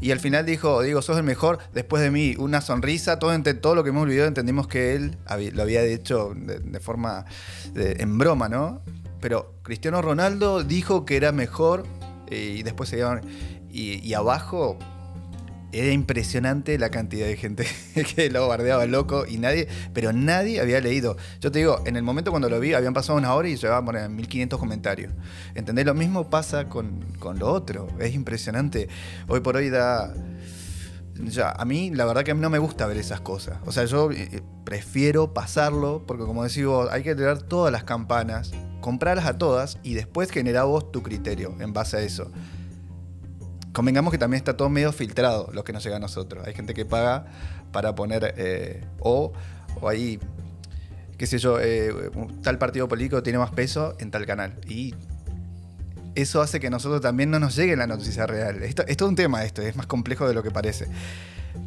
[0.00, 3.74] Y al final dijo, digo, sos el mejor, después de mí, una sonrisa, todo, todo
[3.74, 5.18] lo que hemos olvidado entendimos que él
[5.52, 7.26] lo había hecho de, forma,
[7.74, 8.80] en broma, ¿no?
[9.20, 11.84] Pero Cristiano Ronaldo dijo que era mejor
[12.30, 13.04] y después se
[13.70, 14.78] y abajo
[15.72, 17.66] era impresionante la cantidad de gente
[18.16, 21.16] que lo bardeaba loco y nadie, pero nadie había leído.
[21.40, 23.84] Yo te digo, en el momento cuando lo vi, habían pasado una hora y llevaba
[23.84, 25.12] poner 1500 comentarios.
[25.54, 25.86] ¿Entendés?
[25.86, 27.04] Lo mismo pasa con,
[27.38, 27.88] lo otro.
[27.98, 28.88] Es impresionante.
[29.28, 30.14] Hoy por hoy da.
[31.22, 33.58] Ya, a mí la verdad que a mí no me gusta ver esas cosas.
[33.66, 37.70] O sea, yo eh, eh, prefiero pasarlo porque como decís vos, hay que tener todas
[37.70, 42.30] las campanas, comprarlas a todas y después generar vos tu criterio en base a eso
[43.72, 46.46] convengamos que también está todo medio filtrado lo que nos llega a nosotros.
[46.46, 47.26] Hay gente que paga
[47.72, 49.32] para poner eh, o,
[49.80, 50.18] o ahí,
[51.18, 51.92] qué sé yo, eh,
[52.42, 54.58] tal partido político tiene más peso en tal canal.
[54.68, 54.94] Y
[56.14, 58.62] eso hace que nosotros también no nos llegue la noticia real.
[58.62, 60.86] Esto, es todo un tema esto, es más complejo de lo que parece.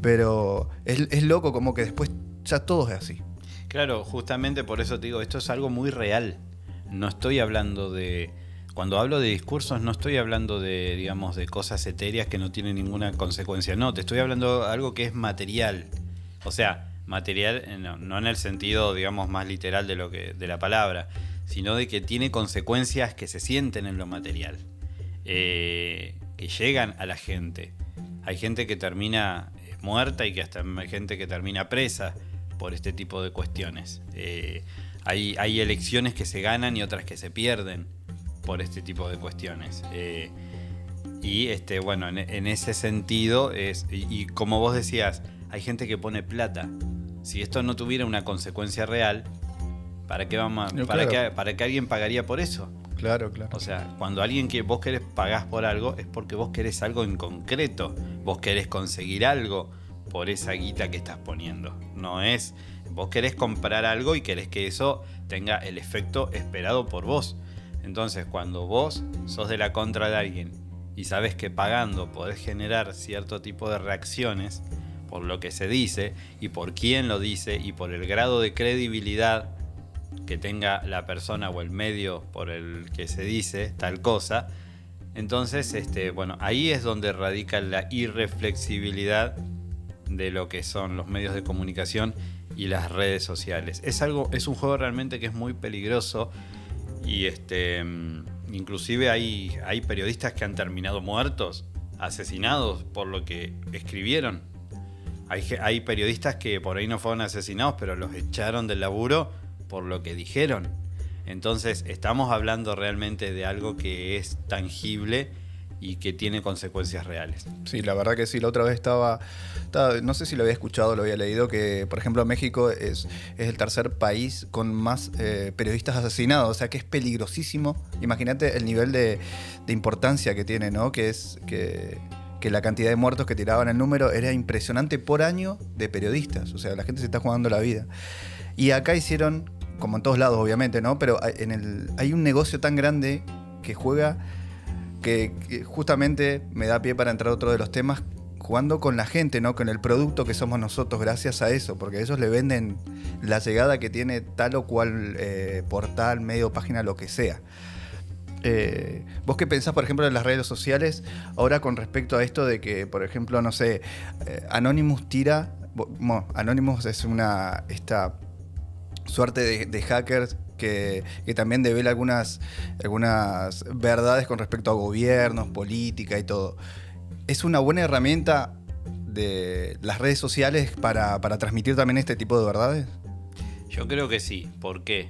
[0.01, 2.09] Pero es, es loco como que después
[2.43, 3.21] ya todo es así.
[3.67, 6.37] Claro, justamente por eso te digo, esto es algo muy real.
[6.91, 8.31] No estoy hablando de
[8.73, 12.75] cuando hablo de discursos no estoy hablando de, digamos, de cosas etéreas que no tienen
[12.75, 13.75] ninguna consecuencia.
[13.75, 15.85] No, te estoy hablando de algo que es material.
[16.43, 20.47] O sea, material eh, no, en el sentido, digamos, más literal de lo que de
[20.47, 21.07] la palabra,
[21.45, 24.57] sino de que tiene consecuencias que se sienten en lo material,
[25.25, 27.73] eh, que llegan a la gente.
[28.23, 32.15] Hay gente que termina eh, muerta y que hasta hay gente que termina presa
[32.57, 34.01] por este tipo de cuestiones.
[35.05, 37.87] hay, hay elecciones que se ganan y otras que se pierden
[38.45, 39.83] por este tipo de cuestiones.
[39.91, 40.31] Eh,
[41.21, 46.21] y este, bueno, en, ese sentido es, y, como vos decías, hay gente que pone
[46.21, 46.69] plata.
[47.23, 49.23] Si esto no tuviera una consecuencia real,
[50.07, 52.69] ¿para qué vamos para, qué, para alguien pagaría por eso?
[52.97, 53.55] Claro, claro.
[53.55, 57.03] O sea, cuando alguien que vos querés pagás por algo, es porque vos querés algo
[57.03, 57.95] en concreto.
[58.23, 59.71] Vos querés conseguir algo
[60.09, 61.77] por esa guita que estás poniendo.
[61.95, 62.53] No es.
[62.91, 67.37] Vos querés comprar algo y querés que eso tenga el efecto esperado por vos.
[67.83, 70.51] Entonces, cuando vos sos de la contra de alguien
[70.95, 74.63] y sabes que pagando podés generar cierto tipo de reacciones
[75.07, 78.53] por lo que se dice y por quién lo dice y por el grado de
[78.53, 79.49] credibilidad
[80.25, 84.47] que tenga la persona o el medio por el que se dice tal cosa,
[85.15, 89.35] entonces, este, bueno, ahí es donde radica la irreflexibilidad
[90.09, 92.15] de lo que son los medios de comunicación
[92.55, 93.81] y las redes sociales.
[93.83, 96.31] Es algo, es un juego realmente que es muy peligroso
[97.05, 101.65] y este, mm, inclusive hay, hay periodistas que han terminado muertos,
[101.99, 104.41] asesinados por lo que escribieron.
[105.29, 109.31] Hay, hay periodistas que por ahí no fueron asesinados, pero los echaron del laburo
[109.67, 110.69] por lo que dijeron.
[111.25, 115.31] Entonces estamos hablando realmente de algo que es tangible
[115.83, 117.45] y que tiene consecuencias reales.
[117.65, 118.39] Sí, la verdad que sí.
[118.39, 119.19] La otra vez estaba,
[120.01, 123.49] no sé si lo había escuchado, lo había leído, que por ejemplo México es, es
[123.49, 127.75] el tercer país con más eh, periodistas asesinados, o sea que es peligrosísimo.
[128.01, 129.19] Imagínate el nivel de,
[129.67, 130.91] importancia que tiene, ¿no?
[130.91, 131.97] Que es que,
[132.39, 136.53] que la cantidad de muertos que tiraban el número era impresionante por año de periodistas.
[136.53, 137.87] O sea, la gente se está jugando la vida.
[138.55, 140.97] Y acá hicieron, como en todos lados obviamente, ¿no?
[140.97, 143.23] Pero en el, hay un negocio tan grande
[143.63, 144.17] que juega
[145.03, 148.01] que, justamente me da pie para entrar a otro de los temas,
[148.39, 149.53] jugando con la gente, ¿no?
[149.53, 152.77] Con el producto que somos nosotros, gracias a eso, porque ellos le venden
[153.21, 157.41] la llegada que tiene tal o cual eh, portal, medio, página, lo que sea.
[158.41, 161.03] Eh, ¿Vos qué pensás, por ejemplo, de las redes sociales
[161.37, 163.81] ahora con respecto a esto de que, por ejemplo, no sé,
[164.25, 168.15] eh, Anonymous tira, bueno, Anonymous es una, esta
[169.05, 172.39] suerte de, de hackers que, también devela algunas,
[172.83, 176.57] algunas verdades con respecto a gobiernos, política y todo.
[177.27, 178.53] ¿Es una buena herramienta
[179.07, 182.87] de las redes sociales para, para transmitir también este tipo de verdades?
[183.69, 184.49] Yo creo que sí.
[184.61, 185.09] ¿Por qué?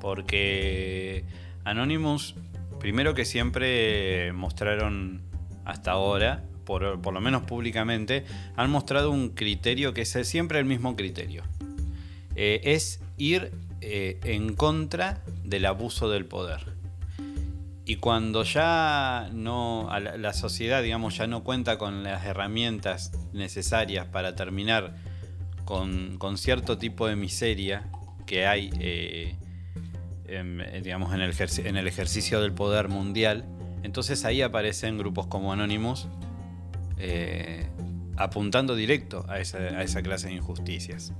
[0.00, 1.24] Porque
[1.64, 2.34] Anonymous,
[2.80, 5.22] primero que siempre mostraron
[5.64, 8.24] hasta ahora, por, lo menos públicamente,
[8.56, 11.42] han mostrado un criterio que es siempre el mismo criterio.
[12.34, 16.72] Eh, es ir eh, en contra del abuso del poder.
[17.84, 24.36] Y cuando ya no, la, sociedad, digamos, ya no cuenta con las herramientas necesarias para
[24.36, 24.94] terminar
[25.64, 27.90] con, cierto tipo de miseria
[28.24, 29.36] que hay eh,
[30.34, 31.34] eh, digamos, en el,
[31.66, 33.44] en el ejercicio del poder mundial.
[33.82, 36.08] Entonces ahí aparecen grupos como Anonymous
[36.96, 37.66] eh,
[38.16, 41.12] apuntando directo a esa, a esa clase de injusticias.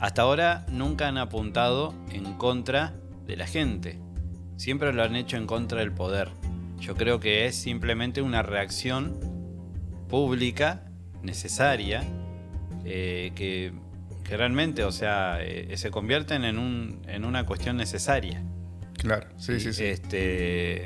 [0.00, 2.94] Hasta ahora nunca han apuntado en contra
[3.26, 3.98] de la gente,
[4.56, 6.30] siempre lo han hecho en contra del poder.
[6.78, 9.20] Yo creo que es simplemente una reacción
[10.08, 10.90] pública
[11.22, 12.02] necesaria
[12.84, 13.72] eh, que
[14.24, 18.42] realmente, o sea, eh, se convierten en, un, en una cuestión necesaria.
[18.94, 19.84] Claro, sí, sí, sí.
[19.84, 20.84] Este,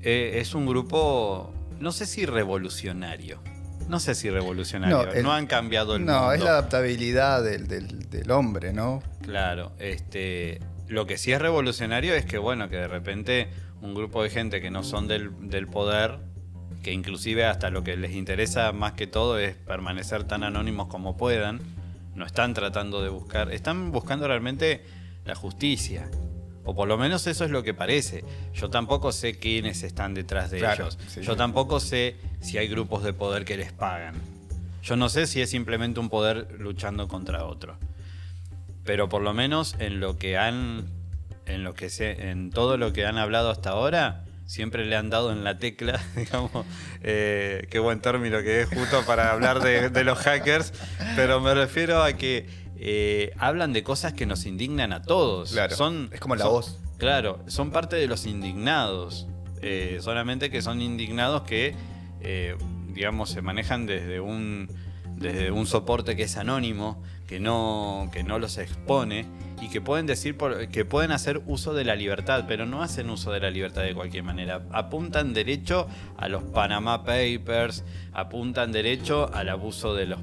[0.00, 3.42] eh, es un grupo, no sé si revolucionario.
[3.88, 5.22] No sé si revolucionario.
[5.22, 6.12] No, han cambiado el mundo.
[6.12, 9.02] No, es la adaptabilidad del, hombre, ¿no?
[9.22, 13.48] Claro, este, lo que sí es revolucionario es que, bueno, que de repente
[13.80, 16.18] un grupo de gente que no son del, del poder,
[16.82, 21.16] que inclusive hasta lo que les interesa más que todo es permanecer tan anónimos como
[21.16, 21.60] puedan,
[22.14, 24.84] no están tratando de buscar, están buscando realmente
[25.24, 26.08] la justicia.
[26.66, 28.24] O por lo menos eso es lo que parece.
[28.54, 30.98] Yo tampoco sé quiénes están detrás de ellos.
[31.20, 34.14] Yo tampoco sé si hay grupos de poder que les pagan.
[34.82, 37.76] Yo no sé si es simplemente un poder luchando contra otro.
[38.84, 40.86] Pero por lo menos en lo que han.
[41.46, 45.10] En lo que sé, en todo lo que han hablado hasta ahora, siempre le han
[45.10, 46.50] dado en la tecla, digamos,
[47.02, 50.72] eh, qué buen término que es justo para hablar de, los hackers,
[51.16, 52.46] pero me refiero a que
[52.78, 55.52] eh, hablan de cosas que nos indignan a todos.
[55.52, 56.78] Claro, son, es como la voz.
[56.96, 59.26] Claro, son parte de los indignados,
[59.60, 61.76] eh, solamente que son indignados que,
[62.94, 64.68] digamos, se manejan desde un,
[65.16, 69.26] desde un soporte que es anónimo, que no, que no los expone
[69.60, 70.36] y que pueden decir
[70.70, 73.94] que pueden hacer uso de la libertad, pero no hacen uso de la libertad de
[73.94, 74.66] cualquier manera.
[74.72, 80.20] Apuntan derecho a los Panama Papers, apuntan derecho al abuso de los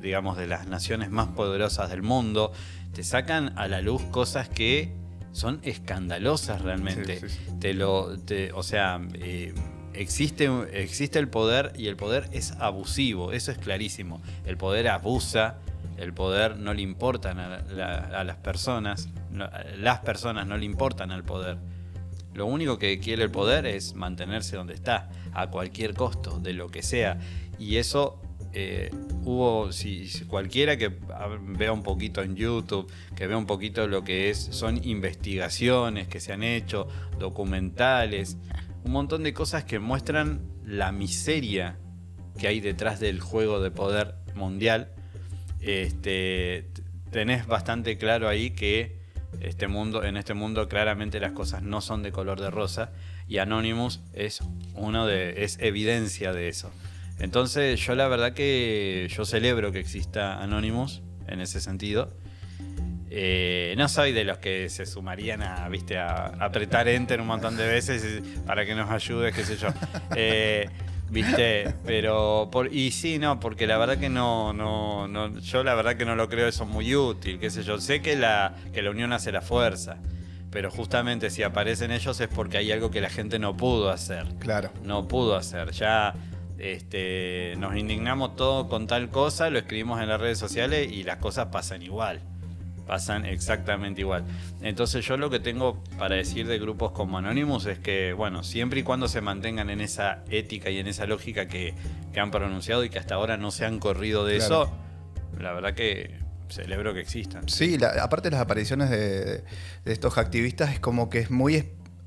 [0.00, 2.52] digamos de las naciones más poderosas del mundo.
[2.94, 4.94] Te sacan a la luz cosas que
[5.32, 7.20] son escandalosas realmente.
[7.60, 8.16] Te lo,
[8.54, 9.54] o sea, eh,
[9.94, 14.20] existe, existe el poder y el poder es abusivo, eso es clarísimo.
[14.44, 15.58] El poder abusa
[16.00, 19.10] el poder no le importan a, las personas,
[19.78, 21.58] las personas no le importan al poder.
[22.32, 26.68] Lo único que quiere el poder es mantenerse donde está, a cualquier costo, de lo
[26.70, 27.18] que sea.
[27.58, 28.18] Y eso
[28.54, 28.90] eh,
[29.24, 30.90] hubo, si, cualquiera que
[31.42, 36.20] vea un poquito en YouTube, que vea un poquito lo que es, son investigaciones que
[36.20, 38.38] se han hecho, documentales,
[38.84, 41.78] un montón de cosas que muestran la miseria
[42.38, 44.92] que hay detrás del juego de poder mundial
[45.60, 46.68] este,
[47.10, 48.98] tenés bastante claro ahí que
[49.40, 52.92] este mundo, en este mundo claramente las cosas no son de color de rosa
[53.28, 54.40] y Anonymous es
[54.74, 56.70] uno de, es evidencia de eso.
[57.18, 62.12] Entonces yo la verdad que yo celebro que exista Anonymous en ese sentido.
[63.12, 67.56] Eh, no soy de los que se sumarían a, viste, a apretar enter un montón
[67.56, 69.68] de veces para que nos ayude, qué sé yo.
[70.14, 70.68] Eh,
[71.10, 71.74] ¿Viste?
[71.84, 72.48] Pero.
[72.52, 75.36] Por, y sí, no, porque la verdad que no, no, no.
[75.40, 77.80] Yo la verdad que no lo creo eso muy útil, qué sé yo.
[77.80, 79.98] Sé que la, que la unión hace la fuerza.
[80.52, 84.26] Pero justamente si aparecen ellos es porque hay algo que la gente no pudo hacer.
[84.38, 84.70] Claro.
[84.84, 85.72] No pudo hacer.
[85.72, 86.14] Ya
[86.58, 91.16] este, nos indignamos todo con tal cosa, lo escribimos en las redes sociales y las
[91.16, 92.20] cosas pasan igual
[92.86, 94.24] pasan exactamente igual.
[94.62, 98.80] Entonces yo lo que tengo para decir de grupos como Anonymous es que, bueno, siempre
[98.80, 101.74] y cuando se mantengan en esa ética y en esa lógica que,
[102.16, 104.70] han pronunciado y que hasta ahora no se han corrido de eso,
[105.38, 107.48] la verdad que celebro que existan.
[107.48, 109.44] Sí, aparte de las apariciones de,
[109.84, 111.56] estos activistas es como que es muy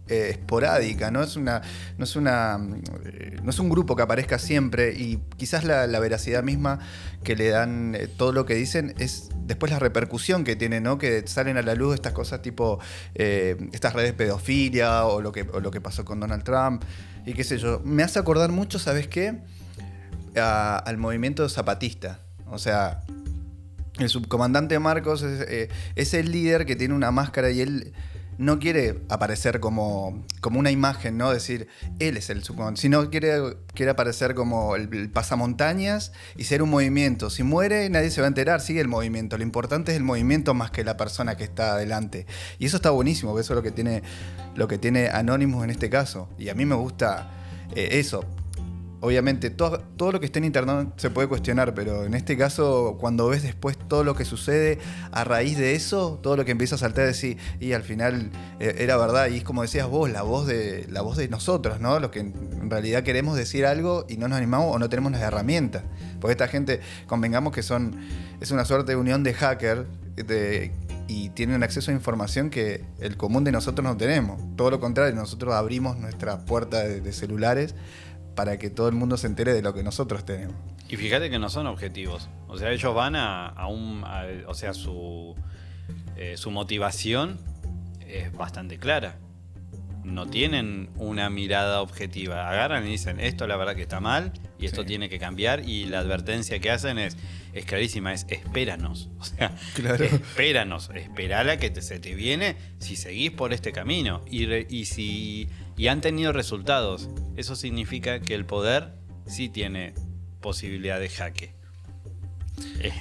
[0.09, 1.61] eh, esporádica, no es una.
[1.97, 2.59] no es una.
[3.05, 4.93] eh, no es un grupo que aparezca siempre.
[4.93, 6.79] Y quizás la, veracidad misma
[7.23, 10.97] que le dan eh, todo lo que dicen es después la repercusión que tiene, ¿no?
[10.97, 12.79] Que salen a la luz estas cosas tipo
[13.15, 16.83] estas redes pedofilia o lo, que, o lo que pasó con Donald Trump
[17.25, 17.81] y qué sé yo.
[17.85, 19.37] Me hace acordar mucho, ¿sabes qué?
[20.35, 22.19] Al movimiento zapatista.
[22.47, 23.03] O sea,
[23.99, 27.93] el subcomandante Marcos es, es el líder que tiene una máscara y él
[28.37, 31.31] no quiere aparecer como, como una imagen, ¿no?
[31.31, 31.67] Decir,
[31.99, 36.69] él es el subcomandante, sino quiere, quiere aparecer como el, el pasamontañas y ser un
[36.69, 37.29] movimiento.
[37.29, 39.37] Si muere, nadie se va a enterar, sigue el movimiento.
[39.37, 42.25] Lo importante es el movimiento más que la persona que está adelante.
[42.59, 44.03] Y eso está buenísimo, porque eso es lo que tiene,
[44.55, 46.29] lo que tiene Anonymous en este caso.
[46.37, 47.31] Y a mí me gusta
[47.75, 48.25] eh, eso.
[49.03, 52.95] Obviamente, todo, todo lo que esté en internet se puede cuestionar, pero en este caso,
[53.01, 54.79] cuando ves después todo lo que sucede
[55.11, 58.75] a raíz de eso, todo lo que empieza a saltar, decir, y al final eh,
[58.77, 61.99] era verdad, y es como decías vos, la voz de, la voz de nosotros, ¿no?
[61.99, 65.19] Los que en realidad queremos decir algo y no nos animamos o no tenemos las
[65.21, 65.83] herramientas.
[66.21, 67.97] Porque esta gente, convengamos que son,
[68.39, 69.85] es una suerte de unión de hacker
[70.15, 70.71] de-
[71.09, 74.41] y tienen acceso a información que el común de nosotros no tenemos.
[74.55, 77.75] Todo lo contrario, nosotros abrimos nuestra puerta de celulares
[78.35, 80.55] para que todo el mundo se entere de lo que nosotros tenemos.
[80.89, 82.29] Y fíjate que no son objetivos.
[82.47, 84.03] O sea, ellos van a, a un.
[84.05, 85.35] a- o sea, su,
[86.15, 87.39] eh, su motivación
[88.07, 89.17] es bastante clara.
[90.03, 92.49] No tienen una mirada objetiva.
[92.49, 94.87] Agarran y dicen, esto la verdad que está mal y esto Sí.
[94.87, 95.61] tiene que cambiar.
[95.67, 97.15] Y la advertencia que hacen es,
[97.53, 99.09] es clarísima, es espéranos.
[99.19, 100.03] O sea, Claro.
[100.03, 104.21] espéranos, esperala que te- se te viene si seguís por este camino.
[104.29, 107.09] Y, re- y si y han tenido resultados.
[107.36, 108.93] Eso significa que el poder
[109.25, 109.93] sí tiene
[110.41, 111.53] posibilidad de jaque.
[112.79, 112.91] Eh,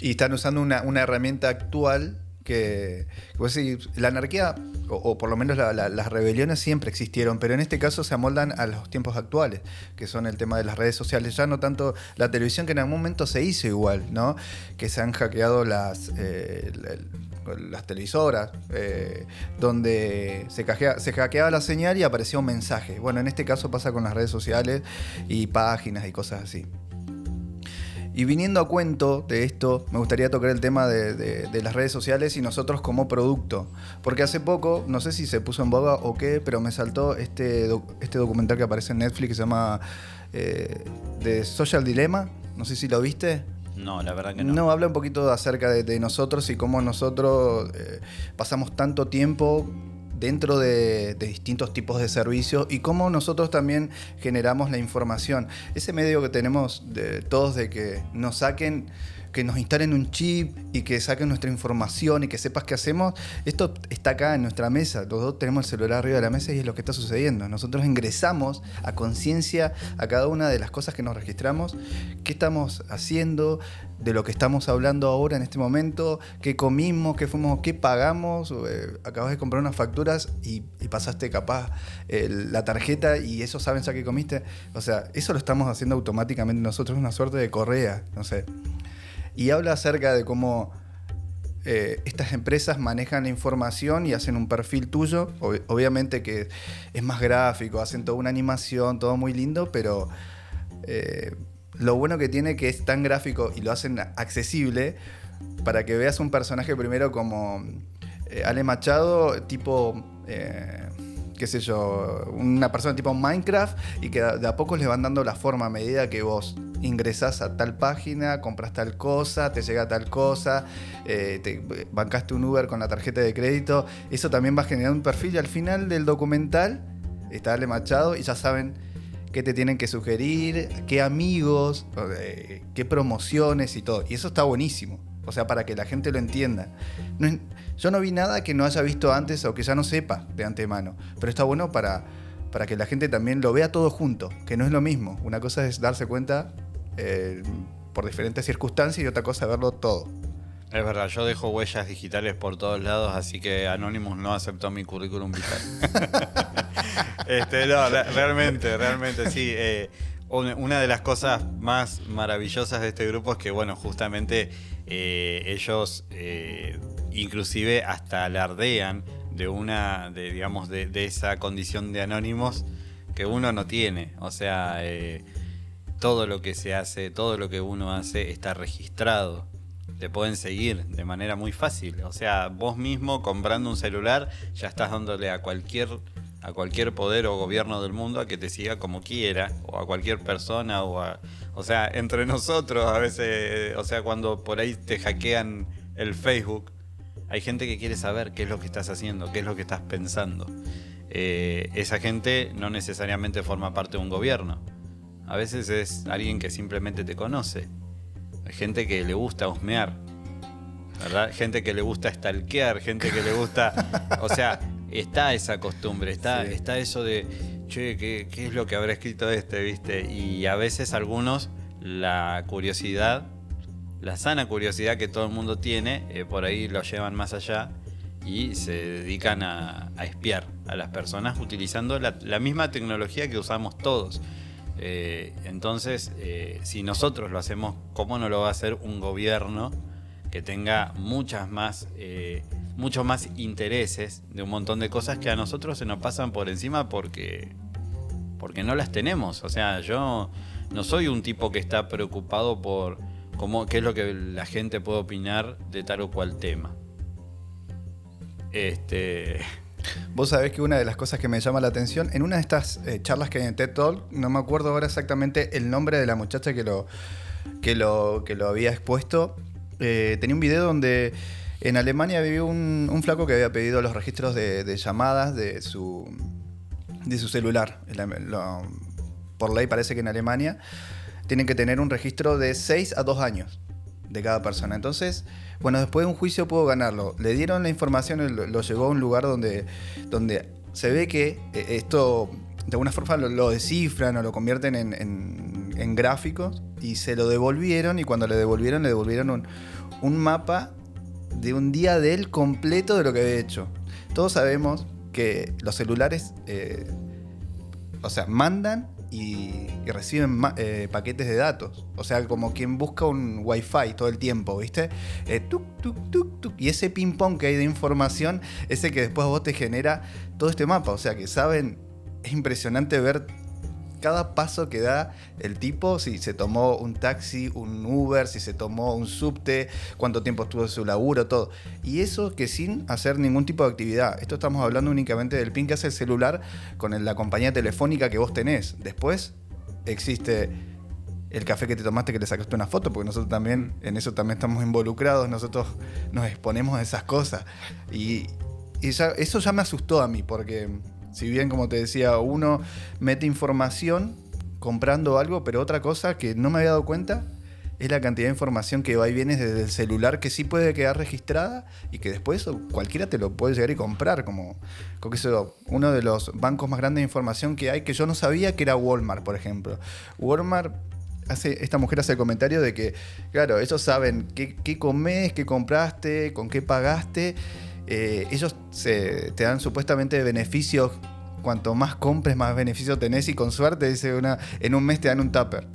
[0.00, 3.06] Y están usando una, herramienta actual que,
[3.38, 3.58] pues
[3.96, 4.54] la anarquía,
[4.88, 8.12] o, por lo menos la- la- las rebeliones siempre existieron, pero en este caso se
[8.12, 9.62] amoldan a los tiempos actuales,
[9.96, 12.80] que son el tema de las redes sociales, ya no tanto la televisión, que en
[12.80, 14.36] algún momento se hizo igual, ¿no?
[14.76, 16.70] Que se han hackeado las, eh,
[17.70, 19.26] las televisoras, eh,
[19.60, 22.98] donde se, cajea- se hackeaba la señal y aparecía un mensaje.
[22.98, 24.82] Bueno, en este caso pasa con las redes sociales
[25.28, 26.66] y páginas y cosas así.
[28.16, 31.90] Y viniendo a cuento de esto, me gustaría tocar el tema de, de- las redes
[31.90, 33.66] sociales y nosotros como producto.
[34.02, 37.16] Porque hace poco, no sé si se puso en boga o qué, pero me saltó
[37.16, 37.68] este,
[38.00, 39.80] este documental que aparece en Netflix que se llama
[40.32, 40.84] eh,
[41.24, 42.28] The Social Dilemma.
[42.56, 43.42] No sé si lo viste.
[43.84, 44.52] No, la verdad que no.
[44.52, 48.00] No, habla un poquito acerca de, nosotros y cómo nosotros eh,
[48.36, 49.70] pasamos tanto tiempo
[50.18, 55.48] dentro de, de distintos tipos de servicios y cómo nosotros también generamos la información.
[55.74, 58.86] Ese medio que tenemos de todos de que nos saquen,
[59.34, 63.14] que nos instalen un chip y que saquen nuestra información y que sepas qué hacemos,
[63.44, 65.00] esto está acá en nuestra mesa.
[65.00, 67.48] Los dos tenemos el celular arriba de la mesa y es lo que está sucediendo.
[67.48, 71.76] Nosotros ingresamos a conciencia a cada una de las cosas que nos registramos,
[72.22, 73.58] qué estamos haciendo,
[73.98, 78.52] de lo que estamos hablando ahora en este momento, qué comimos, qué fuimos, qué pagamos,
[78.52, 81.72] eh, acabas de comprar unas facturas y, pasaste capaz
[82.06, 84.44] el- la tarjeta y eso saben ya que comiste.
[84.74, 88.44] O sea, eso lo estamos haciendo automáticamente nosotros, es una suerte de correa, no sé.
[89.36, 90.72] Y habla acerca de cómo
[91.64, 95.32] eh, estas empresas manejan la información y hacen un perfil tuyo.
[95.40, 96.48] Ob- obviamente que
[96.92, 100.08] es más gráfico, hacen toda una animación, todo muy lindo, pero
[100.84, 101.34] eh,
[101.74, 104.96] lo bueno que tiene que es tan gráfico y lo hacen accesible
[105.64, 107.64] para que veas un personaje primero como
[108.30, 110.22] eh, Ale Machado, tipo,
[111.36, 115.24] qué sé yo, una persona tipo Minecraft y que de a poco le van dando
[115.24, 119.88] la forma a medida que vos ingresás a tal página, compras tal cosa, te llega
[119.88, 120.66] tal cosa,
[121.04, 124.92] eh, te bancaste un Uber con la tarjeta de crédito, eso también va a generar
[124.92, 126.82] un perfil y al final del documental
[127.30, 128.74] está Ale Machado y ya saben
[129.32, 131.86] qué te tienen que sugerir, qué amigos,
[132.18, 134.04] eh, qué promociones y todo.
[134.08, 135.00] Y eso está buenísimo.
[135.26, 136.68] O sea, para que la gente lo entienda.
[137.76, 140.44] Yo no vi nada que no haya visto antes o que ya no sepa de
[140.44, 140.96] antemano.
[141.20, 142.04] Pero está bueno para,
[142.52, 145.18] para que la gente también lo vea todo junto, que no es lo mismo.
[145.24, 146.52] Una cosa es darse cuenta
[146.96, 147.42] eh,
[147.92, 150.08] por diferentes circunstancias y otra cosa es verlo todo.
[150.72, 154.82] Es verdad, yo dejo huellas digitales por todos lados, así que Anonymous no aceptó mi
[154.84, 155.60] currículum vital.
[157.28, 159.52] este, no, realmente, realmente sí.
[159.54, 159.90] eh,
[160.28, 164.50] un- una de las cosas más maravillosas de este grupo es que, bueno, justamente
[164.86, 166.06] eh, ellos
[167.14, 172.64] inclusive hasta alardean de una, de, digamos, de, de esa condición de anónimos
[173.14, 174.12] que uno no tiene.
[174.20, 175.24] O sea, eh,
[176.00, 179.46] todo lo que se hace, todo lo que uno hace está registrado.
[179.98, 182.02] Te pueden seguir de manera muy fácil.
[182.02, 185.88] O sea, vos mismo comprando un celular ya estás dándole a cualquier
[186.44, 189.86] a cualquier poder o gobierno del mundo a que te siga como quiera, o a
[189.86, 191.18] cualquier persona, o a,
[191.54, 196.70] o sea, entre nosotros a veces, o sea, cuando por ahí te hackean el Facebook,
[197.34, 199.62] hay gente que quiere saber qué es lo que estás haciendo, qué es lo que
[199.62, 200.46] estás pensando.
[201.10, 204.62] Eh, esa gente no necesariamente forma parte de un gobierno.
[205.26, 207.68] A veces es alguien que simplemente te conoce.
[208.46, 209.94] Hay gente que le gusta husmear.
[211.00, 211.32] ¿verdad?
[211.32, 214.20] Gente que le gusta stalkear, gente que le gusta.
[214.22, 214.60] O sea,
[214.92, 217.26] está esa costumbre, está, está eso de,
[217.66, 220.08] che, ¿qué, ¿qué, es lo que habrá escrito este, viste?
[220.08, 223.26] Y a veces algunos, la curiosidad,
[224.00, 227.70] la sana curiosidad que todo el mundo tiene, eh, por ahí lo llevan más allá
[228.26, 234.20] y se dedican a, espiar a las personas utilizando la, misma tecnología que usamos todos.
[234.78, 239.70] Eh, entonces, eh, si nosotros lo hacemos, ¿cómo no lo va a hacer un gobierno
[240.30, 241.86] que tenga muchas más,
[242.76, 246.48] muchos más intereses de un montón de cosas que a nosotros se nos pasan por
[246.48, 247.54] encima porque,
[248.38, 249.44] porque no las tenemos?
[249.44, 250.30] O sea, yo
[250.72, 252.98] no soy un tipo que está preocupado por
[253.36, 256.74] cómo, qué es lo que la gente puede opinar de tal o cual tema.
[258.52, 259.40] Este.
[260.14, 262.42] Vos sabés que una de las cosas que me llama la atención, en una de
[262.42, 265.98] estas eh, charlas que hay en TED Talk, no me acuerdo ahora exactamente el nombre
[265.98, 266.86] de la muchacha que lo,
[267.60, 269.36] que lo, que lo había expuesto,
[269.80, 271.12] eh, tenía un video donde
[271.60, 275.60] en Alemania vivió un, un, flaco que había pedido los registros de, de llamadas de
[275.60, 276.08] su,
[277.04, 277.80] de su celular.
[278.20, 278.62] Lo,
[279.38, 280.58] por ley parece que en Alemania
[281.26, 283.60] tienen que tener un registro de 6 a 2 años
[284.08, 284.74] de cada persona.
[284.74, 285.24] Entonces,
[285.60, 287.16] bueno, después de un juicio pudo ganarlo.
[287.18, 289.66] Le dieron la información, lo, lo llevó a un lugar donde,
[290.10, 292.30] donde se ve que eh, esto
[292.66, 298.04] de alguna forma lo, descifran o lo convierten en, gráficos y se lo devolvieron y
[298.04, 299.46] cuando le devolvieron le devolvieron un,
[300.02, 300.70] un mapa
[301.34, 303.68] de un día de él completo de lo que había hecho.
[304.14, 306.86] Todos sabemos que los celulares, eh,
[308.02, 311.86] o sea, mandan y, reciben eh, paquetes de datos.
[311.96, 314.88] O sea, como quien busca un wifi todo el tiempo, ¿viste?
[315.26, 316.54] Eh, tuk, tuk, tuk.
[316.58, 320.02] Y ese ping-pong que hay de información, ese que después vos te genera
[320.36, 320.90] todo este mapa.
[320.90, 321.78] O sea, que saben,
[322.24, 323.26] es impresionante ver
[324.04, 328.52] cada paso que da el tipo, si se tomó un taxi, un Uber, si se
[328.52, 331.48] tomó un subte, cuánto tiempo estuvo en su laburo, todo.
[331.82, 334.20] Y eso que sin hacer ningún tipo de actividad.
[334.20, 336.42] Esto estamos hablando únicamente del pin que hace el celular
[336.76, 338.76] con la compañía telefónica que vos tenés.
[338.78, 339.32] Después
[339.86, 340.50] existe
[341.30, 344.12] el café que te tomaste que le sacaste una foto, porque nosotros también en eso
[344.12, 345.66] también estamos involucrados, nosotros
[346.12, 347.46] nos exponemos a esas cosas.
[347.90, 348.26] Y,
[348.82, 350.68] eso ya me asustó a mí, porque
[351.14, 352.60] si bien, como te decía, uno
[353.00, 354.16] mete información
[354.58, 357.24] comprando algo, pero otra cosa que no me había dado cuenta
[357.78, 360.74] es la cantidad de información que va y viene desde el celular que sí puede
[360.74, 364.56] quedar registrada y que después cualquiera te lo puede llegar y comprar, como,
[365.00, 368.14] como eso, uno de los bancos más grandes de información que hay, que yo no
[368.14, 369.78] sabía que era Walmart, por ejemplo.
[370.18, 370.74] Walmart
[371.28, 372.94] hace, esta mujer hace el comentario de que,
[373.32, 377.34] claro, ellos saben qué, qué comés, qué compraste, con qué pagaste
[377.86, 380.92] eh, ellos se, te dan supuestamente beneficios.
[381.42, 385.08] Cuanto más compres, más beneficios tenés y con suerte dice una, en un mes te
[385.08, 385.66] dan un tupper.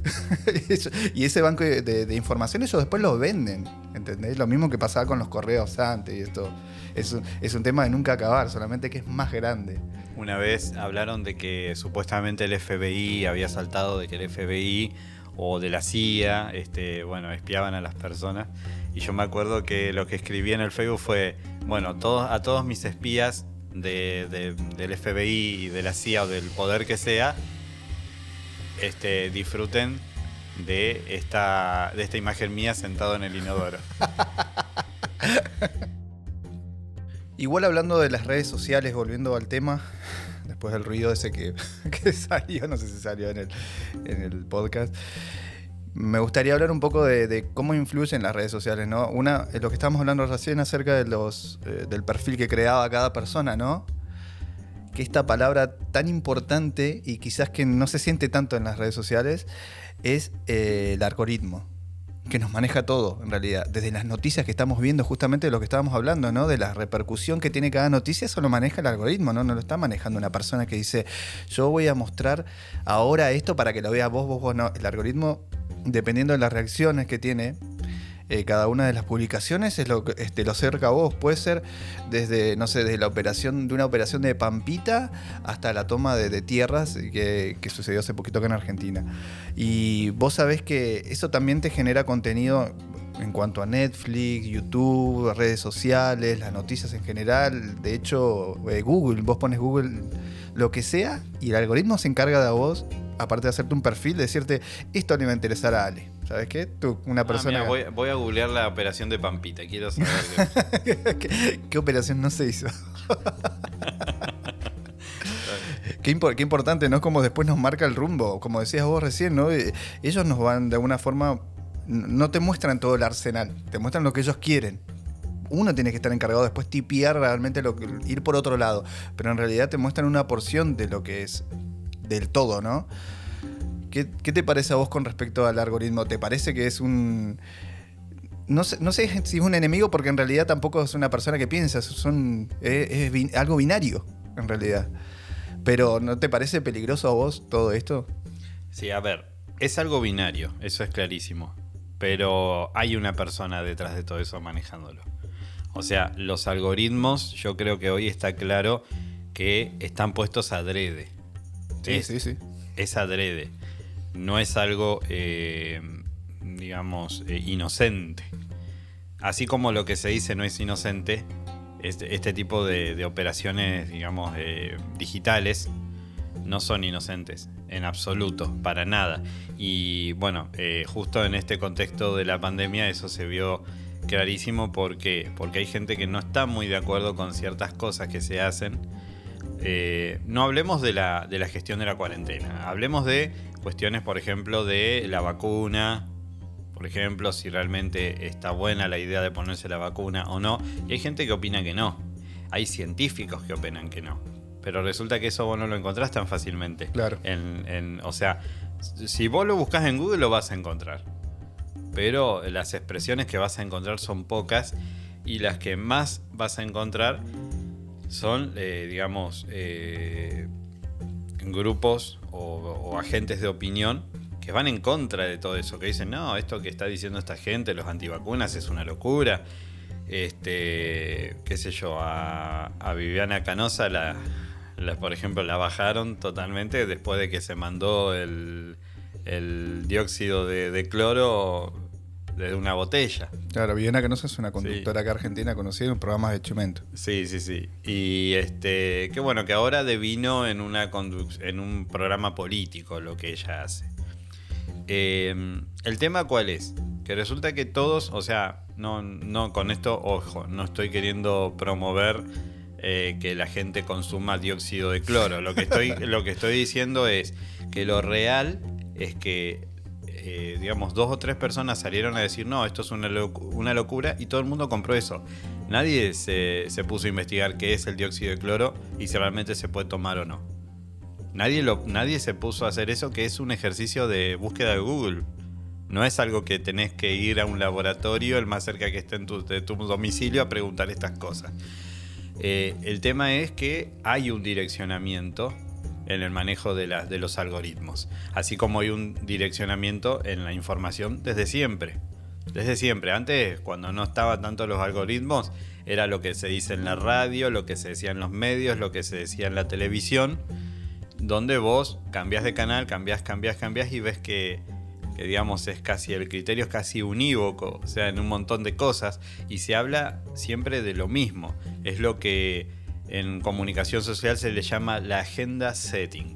[1.13, 3.65] y ese banco de, información ellos después lo venden.
[3.93, 4.39] ¿Entendés?
[4.39, 6.51] Lo mismo que pasaba con los correos antes y esto.
[6.95, 9.79] Es un, es un tema de nunca acabar, solamente que es más grande.
[10.15, 14.91] Una vez hablaron de que supuestamente el FBI había saltado de que el FBI
[15.37, 18.49] o de la CIA, este, bueno, espiaban a las personas.
[18.93, 21.37] Y yo me acuerdo que lo que escribí en el Facebook fue,
[21.69, 26.49] bueno, todos, a todos mis espías de, de, del FBI de la CIA o del
[26.49, 27.35] poder que sea,
[28.81, 29.99] este, disfruten
[30.65, 33.77] de esta, de esta imagen mía sentado en el inodoro.
[37.37, 39.81] Igual hablando de las redes sociales, volviendo al tema,
[40.45, 41.53] después del ruido ese que,
[41.91, 43.49] que salió, no sé si salió en el,
[44.05, 44.93] en el podcast
[45.93, 49.09] me gustaría hablar un poco de, de, cómo influyen las redes sociales, ¿no?
[49.09, 53.11] Una, lo que estábamos hablando recién acerca de los, eh, del perfil que creaba cada
[53.11, 53.85] persona, ¿no?
[54.93, 58.95] Que esta palabra tan importante y quizás que no se siente tanto en las redes
[58.95, 59.47] sociales
[60.03, 61.65] es eh, el algoritmo,
[62.29, 63.65] que nos maneja todo, en realidad.
[63.67, 66.47] Desde las noticias que estamos viendo, justamente de lo que estábamos hablando, ¿no?
[66.47, 69.43] De la repercusión que tiene cada noticia, eso lo maneja el algoritmo, ¿no?
[69.43, 71.05] No lo está manejando una persona que dice,
[71.47, 72.45] yo voy a mostrar
[72.85, 74.71] ahora esto para que lo veas vos, vos, vos, no.
[74.75, 75.41] El algoritmo
[75.85, 77.55] dependiendo de las reacciones que tiene
[78.31, 81.15] eh, cada una de las publicaciones, es lo este, lo cerca a vos.
[81.15, 81.63] Puede ser
[82.11, 85.11] desde, no sé, desde la operación, de una operación de Pampita
[85.43, 89.03] hasta la toma de, tierras que, que, sucedió hace poquito acá en Argentina.
[89.55, 92.71] Y vos sabés que eso también te genera contenido.
[93.19, 97.81] en cuanto a Netflix, YouTube, redes sociales, las noticias en general.
[97.81, 99.89] De hecho, eh, Google, vos pones Google
[100.55, 102.85] lo que sea y el algoritmo se encarga de vos,
[103.19, 104.61] aparte de hacerte un perfil, de decirte,
[104.93, 106.09] esto le va a interesar a Ale.
[106.27, 106.65] ¿Sabes qué?
[106.65, 107.59] Tú, una Ah, persona...
[107.59, 109.63] mira, voy, voy a googlear la operación de Pampita.
[109.67, 110.09] Quiero saber.
[110.85, 112.67] qué- ¿Qué, qué operación no se hizo?
[116.01, 117.01] Qué, impor- qué importante, ¿no?
[117.01, 119.51] Como después nos marca el rumbo, como decías vos recién, ¿no?
[119.51, 121.39] Eh, Ellos nos van de alguna forma,
[121.87, 124.79] no te muestran todo el arsenal, te muestran lo que ellos quieren.
[125.49, 128.83] Uno tiene que estar encargado después tipiar realmente lo que, ir por otro lado,
[129.15, 131.43] pero en realidad te muestran una porción de lo que es
[132.09, 132.87] del todo, ¿no?
[133.91, 136.05] ¿Qué, te parece a vos con respecto al algoritmo?
[136.05, 137.39] ¿Te parece que es un...
[138.47, 141.37] No sé, no sé si es un enemigo porque en realidad tampoco es una persona
[141.37, 144.05] que piensa, son, es, es algo binario
[144.37, 144.89] en realidad.
[145.63, 148.07] Pero ¿no te parece peligroso a vos todo esto?
[148.71, 149.25] Sí, a ver,
[149.59, 151.53] es algo binario, eso es clarísimo.
[151.99, 155.03] Pero hay una persona detrás de todo eso manejándolo.
[155.73, 158.83] O sea, los algoritmos, yo creo que hoy está claro
[159.33, 161.09] que están puestos adrede.
[161.85, 162.37] Es, sí, sí.
[162.75, 163.49] es adrede.
[164.13, 165.81] No es algo, eh,
[166.41, 168.23] digamos, eh, inocente.
[169.21, 171.25] Así como lo que se dice no es inocente,
[171.83, 175.69] este, este tipo de, de operaciones, digamos, eh, digitales,
[176.45, 179.21] no son inocentes, en absoluto, para nada.
[179.57, 180.49] Y bueno,
[180.87, 183.63] justo en este contexto de la pandemia eso se vio
[184.07, 188.21] clarísimo porque, porque hay gente que no está muy de acuerdo con ciertas cosas que
[188.21, 188.79] se hacen.
[189.61, 194.17] Eh, no hablemos de la, de la gestión de la cuarentena, hablemos de cuestiones, por
[194.17, 196.07] ejemplo, de la vacuna,
[196.73, 200.59] por ejemplo, si realmente está buena la idea de ponerse la vacuna o no.
[200.87, 201.99] Y hay gente que opina que no.
[202.51, 204.19] Hay científicos que opinan que no.
[204.63, 206.87] Pero resulta que eso vos no lo encontrás tan fácilmente.
[206.87, 207.17] Claro.
[207.23, 208.39] En- en- o sea,
[208.79, 211.03] si vos lo buscas en Google lo vas a encontrar.
[211.93, 214.73] Pero las expresiones que vas a encontrar son pocas
[215.25, 217.19] y las que más vas a encontrar
[218.09, 220.47] son, eh, digamos, eh,
[221.43, 224.03] grupos o, o agentes de opinión
[224.41, 227.37] que van en contra de todo eso, que dicen, no, esto que está diciendo esta
[227.37, 229.43] gente, los antivacunas, es una locura.
[230.07, 234.15] Este, qué sé yo, a, a Viviana Canosa, la,
[234.75, 238.77] la, por ejemplo, la bajaron totalmente después de que se mandó el,
[239.25, 241.88] el dióxido de, de cloro
[242.39, 243.29] desde una botella.
[243.51, 246.83] Claro, Viviana Canosa es una conductora acá argentina conocida en programas de Chumento.
[246.93, 247.69] Sí, sí, sí.
[247.83, 250.89] Y este, qué bueno que ahora devino en una
[251.41, 253.89] en un programa político lo que ella hace.
[254.87, 256.73] Eh, el tema cuál es?
[257.03, 262.23] Que resulta que todos, o sea, no, no con esto, ojo, no estoy queriendo promover
[262.77, 265.41] eh, que la gente consuma dióxido de cloro.
[265.41, 267.33] Lo que estoy, lo que estoy diciendo es
[267.69, 268.61] que lo real
[268.95, 269.67] es que
[270.23, 273.73] eh, digamos, dos o tres personas salieron a decir, no, esto es una, locu- una
[273.73, 275.23] locura, y todo el mundo compró eso.
[275.69, 279.55] Nadie se, se puso a investigar qué es el dióxido de cloro y si realmente
[279.55, 280.41] se puede tomar o no.
[281.33, 284.79] Nadie, lo, nadie se puso a hacer eso, que es un ejercicio de búsqueda de
[284.79, 285.23] Google.
[285.87, 289.15] No es algo que tenés que ir a un laboratorio, el más cerca que esté
[289.15, 291.51] en tu, de tu domicilio, a preguntar estas cosas.
[292.39, 295.53] Eh, el tema es que hay un direccionamiento
[296.09, 300.51] en el manejo de, las- de los algoritmos, así como hay un direccionamiento en la
[300.51, 301.97] información desde siempre.
[302.53, 305.51] Desde siempre, antes cuando no estaban tanto los algoritmos,
[305.85, 308.77] era lo que se dice en la radio, lo que se decía en los medios,
[308.79, 310.39] lo que se decía en la televisión,
[311.19, 314.61] donde vos cambiás de canal, cambiás, cambiás, cambiás y ves que,
[315.15, 318.75] que, digamos es casi el criterio es casi unívoco, o sea, en un montón de
[318.75, 321.53] cosas y se habla siempre de lo mismo.
[321.83, 322.67] Es lo que
[323.09, 326.35] en comunicación social se le llama la agenda setting.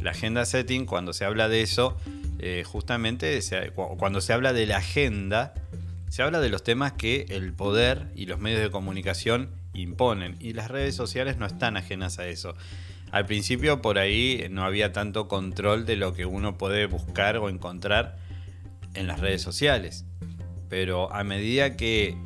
[0.00, 1.96] La agenda setting, cuando se habla de eso,
[2.38, 3.38] eh, justamente
[3.74, 5.52] cuando se habla de la agenda,
[6.08, 10.36] se habla de los temas que el poder y los medios de comunicación imponen.
[10.40, 12.54] Y las redes sociales no están ajenas a eso.
[13.12, 17.48] Al principio por ahí no había tanto control de lo que uno puede buscar o
[17.48, 18.16] encontrar
[18.94, 20.04] en las redes sociales.
[20.68, 22.16] Pero a medida que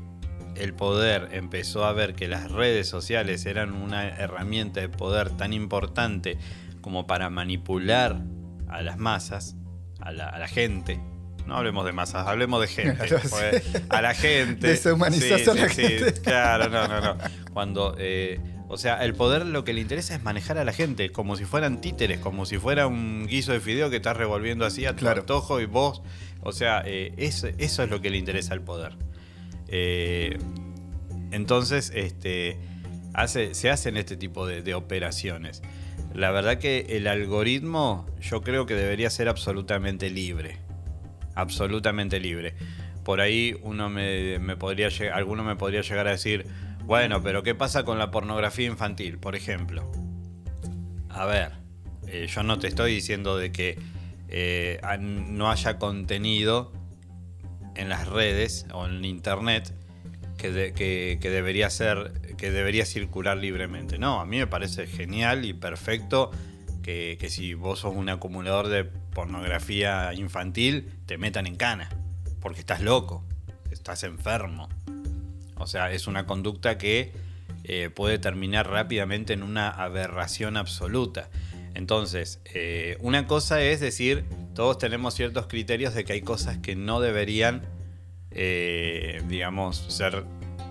[0.56, 5.52] el poder empezó a ver que las redes sociales eran una herramienta de poder tan
[5.52, 6.38] importante
[6.80, 8.20] como para manipular
[8.68, 9.56] a las masas,
[10.00, 11.00] a la, a la gente.
[11.46, 13.06] No hablemos de masas, hablemos de gente.
[13.06, 13.78] Claro, sí.
[13.90, 14.68] A la gente.
[14.68, 16.12] Deshumanizás a la gente.
[16.22, 17.16] Claro, no, no, no.
[17.52, 21.10] Cuando, eh, o sea, el poder lo que le interesa es manejar a la gente,
[21.12, 24.86] como si fueran títeres, como si fuera un guiso de fideo que estás revolviendo así
[24.86, 25.20] a tu Claro.
[25.20, 26.02] antojo y vos.
[26.42, 28.96] O sea, eh, eso, eso es lo que le interesa al poder.
[29.76, 30.38] Eh,
[31.32, 32.58] entonces, este,
[33.26, 35.62] se hacen este tipo de, operaciones.
[36.14, 40.58] La verdad que el algoritmo yo creo que debería ser absolutamente libre.
[41.34, 42.54] Absolutamente libre.
[43.02, 46.46] por ahí uno me, me podría alguno me podría llegar a decir,
[46.84, 49.90] bueno, pero ¿qué pasa con la pornografía infantil, por ejemplo?
[51.08, 51.50] A ver,
[52.06, 53.76] eh, yo no te estoy diciendo de que
[54.28, 56.72] eh, no haya contenido
[57.76, 59.72] en las redes o en internet
[60.38, 63.98] que, de- que- debería ser que debería circular libremente.
[63.98, 66.30] No, a mí me parece genial y perfecto
[66.82, 71.88] que, que si vos sos un acumulador de pornografía infantil, te metan en cana.
[72.40, 73.24] Porque estás loco,
[73.70, 74.68] estás enfermo.
[75.56, 77.12] O sea, es una conducta que
[77.62, 81.30] eh, puede terminar rápidamente en una aberración absoluta.
[81.74, 86.76] Entonces, eh, una cosa es decir, todos tenemos ciertos criterios de que hay cosas que
[86.76, 87.62] no deberían,
[88.30, 90.24] eh, digamos, ser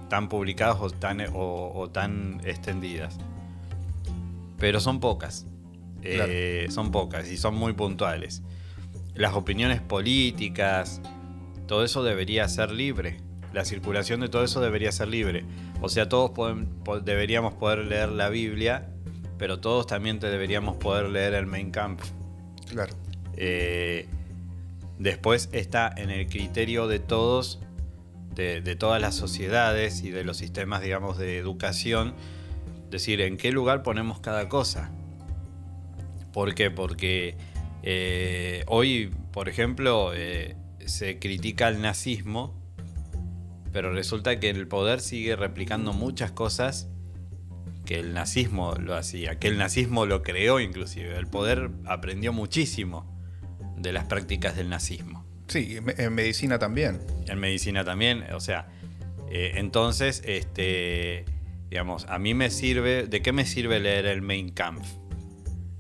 [0.10, 3.18] tan publicadas o tan, o, o tan extendidas.
[4.58, 5.46] Pero son pocas.
[6.06, 8.42] Eh, Son pocas y son muy puntuales.
[9.16, 11.02] Las opiniones políticas,
[11.68, 13.18] todo eso debería ser libre.
[13.54, 15.46] La circulación de todo eso debería ser libre.
[15.82, 16.68] O sea, todos pueden-
[17.06, 18.90] deberíamos poder leer la Biblia,
[19.44, 22.12] pero todos también te deberíamos poder leer el Mein Kampf.
[22.70, 22.96] Claro.
[23.36, 24.08] Eh,
[25.00, 27.60] después está en el criterio de todos,
[28.36, 32.14] de, de todas las sociedades y de los sistemas, digamos, de educación,
[32.90, 34.92] decir en qué lugar ponemos cada cosa.
[36.32, 36.72] ¿Por qué?
[36.72, 37.36] Porque
[37.82, 42.54] eh, hoy, por ejemplo, eh, se critica el nazismo,
[43.74, 46.88] pero resulta que el poder sigue replicando muchas cosas
[47.86, 51.18] que el nazismo lo hacía, que el nazismo lo creó inclusive.
[51.18, 53.12] El poder aprendió muchísimo
[53.78, 55.26] de las prácticas del nazismo.
[55.48, 57.02] Sí, en- medicina también.
[57.28, 58.68] En medicina también, o sea,
[59.30, 61.26] eh, entonces, este,
[61.70, 64.88] digamos, a mí me sirve, ¿de qué me sirve leer el Mein Kampf?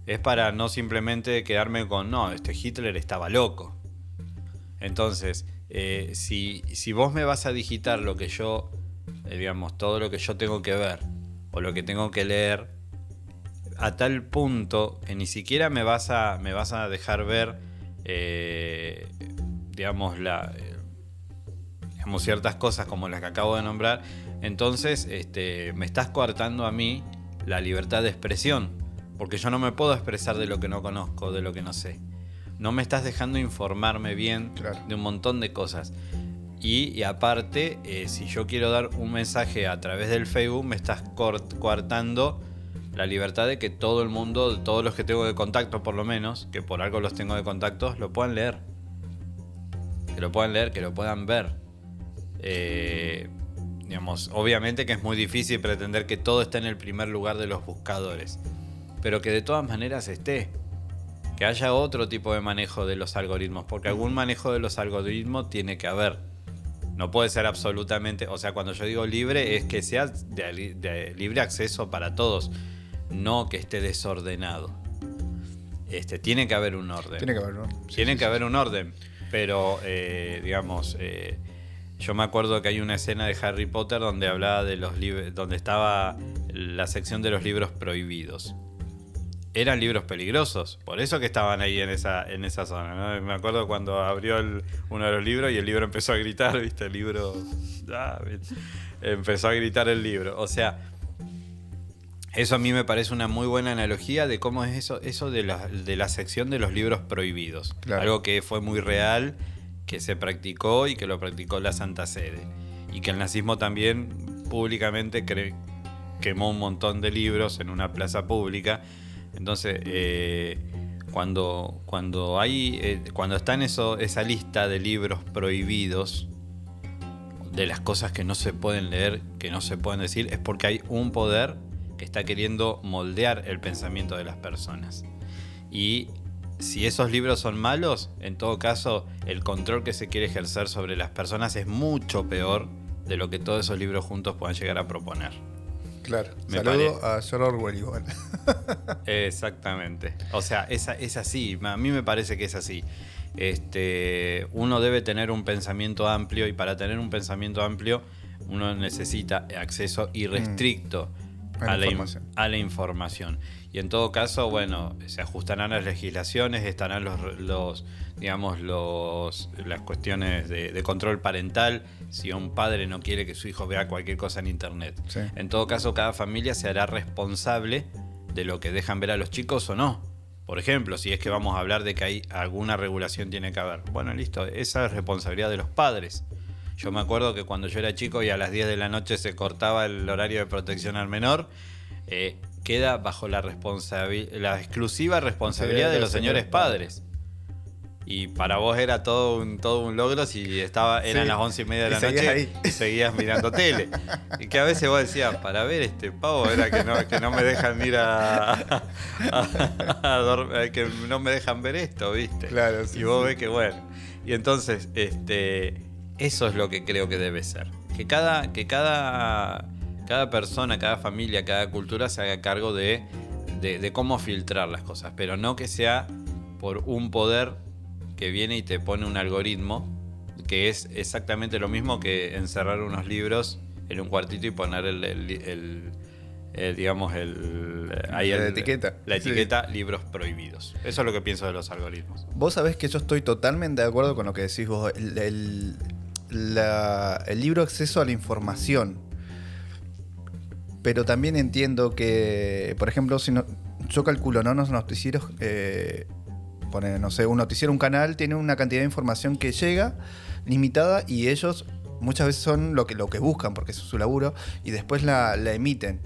[0.06, 3.78] Es para no simplemente quedarme con, no, este Hitler estaba loco.
[4.82, 8.70] Entonces, eh, si, si vos me vas a digitar lo que yo,
[9.30, 11.00] eh, digamos, todo lo que yo tengo que ver
[11.54, 12.68] o lo que tengo que leer,
[13.78, 17.60] a tal punto que ni siquiera me vas a, me vas a dejar ver,
[18.04, 19.08] eh,
[19.72, 20.76] digamos, la, eh,
[21.92, 24.02] digamos, ciertas cosas como las que acabo de nombrar,
[24.42, 27.04] entonces este, me estás coartando a mí
[27.46, 28.72] la libertad de expresión,
[29.18, 31.72] porque yo no me puedo expresar de lo que no conozco, de lo que no
[31.74, 32.00] sé.
[32.58, 34.80] No me estás dejando informarme bien Claro.
[34.88, 35.94] de un montón de cosas.
[36.64, 41.04] Y, aparte, eh, si yo quiero dar un mensaje a través del Facebook, me estás
[41.14, 42.40] coartando
[42.96, 46.06] la libertad de que todo el mundo, todos los que tengo de contacto por lo
[46.06, 48.60] menos, que por algo los tengo de contacto, lo puedan leer.
[50.16, 51.54] Que lo puedan leer, que lo puedan ver.
[52.40, 53.28] Eh,
[53.80, 57.48] digamos, obviamente que es muy difícil pretender que todo esté en el primer lugar de
[57.48, 58.40] los buscadores.
[59.02, 60.48] Pero que de todas maneras esté.
[61.36, 63.66] Que haya otro tipo de manejo de los algoritmos.
[63.66, 66.32] Porque algún manejo de los algoritmos tiene que haber.
[66.96, 68.28] No puede ser absolutamente.
[68.28, 72.16] O sea, cuando yo digo libre, es que sea de, li- de libre acceso para
[72.16, 72.52] todos.
[73.10, 74.72] No que esté desordenado.
[75.90, 77.18] Este, tiene que haber un orden.
[77.20, 77.68] Tiene que haber, ¿no?
[77.88, 78.94] Tiene que haber un orden,
[79.30, 81.38] pero eh, digamos, eh,
[82.00, 85.34] yo me acuerdo que hay una escena de Harry Potter donde hablaba de los libros,
[85.36, 86.18] donde estaba
[86.52, 88.56] la sección de los libros prohibidos.
[89.56, 92.96] Eran libros peligrosos, por eso que estaban ahí en esa, en esa zona.
[92.96, 93.22] ¿no?
[93.22, 96.60] Me acuerdo cuando abrió el- uno de los libros y el libro empezó a gritar,
[96.60, 96.86] ¿viste?
[96.86, 97.36] El libro.
[97.94, 98.20] ah,
[99.02, 100.40] empezó a gritar el libro.
[100.40, 100.80] O sea,
[102.34, 105.44] eso a mí me parece una muy buena analogía de cómo es eso, eso de
[105.44, 107.76] la, de la sección de los libros prohibidos.
[107.82, 108.02] Claro.
[108.02, 109.36] Algo que fue muy real,
[109.86, 112.42] que se practicó y que lo practicó la Santa Sede.
[112.92, 114.10] Y que el nazismo también
[114.50, 115.24] públicamente
[116.22, 118.82] quemó un montón de libros en una plaza pública.
[119.36, 120.58] Entonces, eh,
[121.12, 122.80] cuando, cuando hay.
[122.82, 126.28] eh, cuando está en eso, esa lista de libros prohibidos,
[127.54, 130.68] de las cosas que no se pueden leer, que no se pueden decir, es porque
[130.68, 131.56] hay un poder
[131.98, 135.06] que está queriendo moldear el pensamiento de las personas.
[135.70, 136.08] Y
[136.58, 140.96] si esos libros son malos, en todo caso, el control que se quiere ejercer sobre
[140.96, 142.68] las personas es mucho peor
[143.06, 145.32] de lo que todos esos libros juntos puedan llegar a proponer.
[146.04, 146.30] Claro.
[146.50, 148.04] Me Saludo a George Orwell igual.
[149.06, 150.14] Exactamente.
[150.32, 151.58] O sea, es, es así.
[151.64, 152.84] A mí me parece que es así.
[153.38, 158.02] Este, uno debe tener un pensamiento amplio y para tener un pensamiento amplio
[158.48, 161.10] uno necesita acceso irrestricto
[161.60, 162.24] A la a, la in- información.
[162.36, 163.40] a la información.
[163.74, 167.84] Y en todo caso, bueno, se ajustarán las legislaciones, estarán los, los
[168.18, 173.48] digamos, los, las cuestiones de, de control parental, si un padre no quiere que su
[173.48, 175.02] hijo vea cualquier cosa en internet.
[175.08, 175.22] Sí.
[175.36, 177.86] En todo caso, cada familia se hará responsable
[178.36, 180.04] de lo que dejan ver a los chicos o no.
[180.46, 183.60] Por ejemplo, si es que vamos a hablar de que hay alguna regulación tiene que
[183.60, 183.82] haber.
[183.92, 186.24] Bueno, listo, esa es responsabilidad de los padres.
[186.78, 189.18] Yo me acuerdo que cuando yo era chico y a las 10 de la noche
[189.18, 191.50] se cortaba el horario de protección al menor,
[192.06, 197.04] eh, queda bajo la, la exclusiva responsabilidad de los señores padres.
[198.06, 201.66] Y para vos era todo un, todo un logro si estaba, eran las once y
[201.66, 203.90] media de la noche y seguías mirando tele.
[204.40, 207.32] Y que a veces vos decías, para ver este pavo era que no, que no
[207.32, 208.84] me dejan ir a,
[210.02, 212.48] dormir, que no me dejan ver esto, ¿viste?
[212.48, 213.78] Claro, Y vos ves que bueno.
[214.26, 215.82] Y entonces, este,
[216.18, 217.72] eso es lo que creo que debe ser.
[217.96, 219.66] Que cada, que cada,
[220.08, 223.04] cada persona, cada familia, cada cultura se haga cargo de,
[223.62, 226.08] de cómo filtrar las cosas, pero no que sea
[226.60, 227.54] por un poder
[228.16, 229.88] que viene y te pone un algoritmo
[230.48, 235.92] que es exactamente lo mismo que encerrar unos libros en un cuartito y poner el,
[236.76, 238.96] digamos el ahí la etiqueta.
[239.06, 240.76] la etiqueta libros prohibidos.
[240.84, 242.26] Eso es lo que pienso de los algoritmos.
[242.36, 244.92] Vos sabés que yo estoy totalmente de acuerdo con lo que decís vos.
[244.96, 245.76] El,
[247.36, 248.98] libro acceso a la información
[250.84, 253.46] pero también entiendo que por ejemplo si no
[253.90, 256.06] yo calculo no los noticieros eh,
[256.82, 259.96] no sé, un noticiero, un canal, tiene una cantidad de información que llega
[260.46, 261.66] limitada y ellos
[262.02, 265.36] muchas veces son lo que, lo que buscan, porque es su laburo, y después la,
[265.36, 266.02] emiten.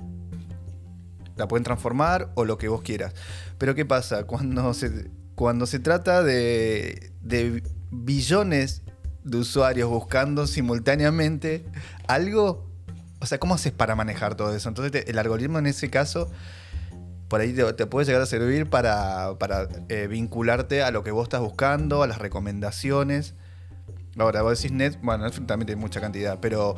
[1.36, 3.14] La pueden transformar o lo que vos quieras.
[3.58, 4.24] Pero ¿qué pasa?
[4.26, 8.84] Cuando se, cuando se trata de, de billones
[9.24, 11.66] de usuarios buscando simultáneamente
[12.08, 12.67] algo,
[13.20, 14.70] o sea, ¿cómo haces para manejar todo eso?
[14.70, 16.30] Entonces el algoritmo en ese caso
[17.28, 19.34] por ahí te, puede llegar a servir para,
[19.90, 23.34] eh, vincularte a lo que vos estás buscando, a las recomendaciones.
[24.18, 26.76] Ahora, vos decís net, bueno, también tiene mucha cantidad, pero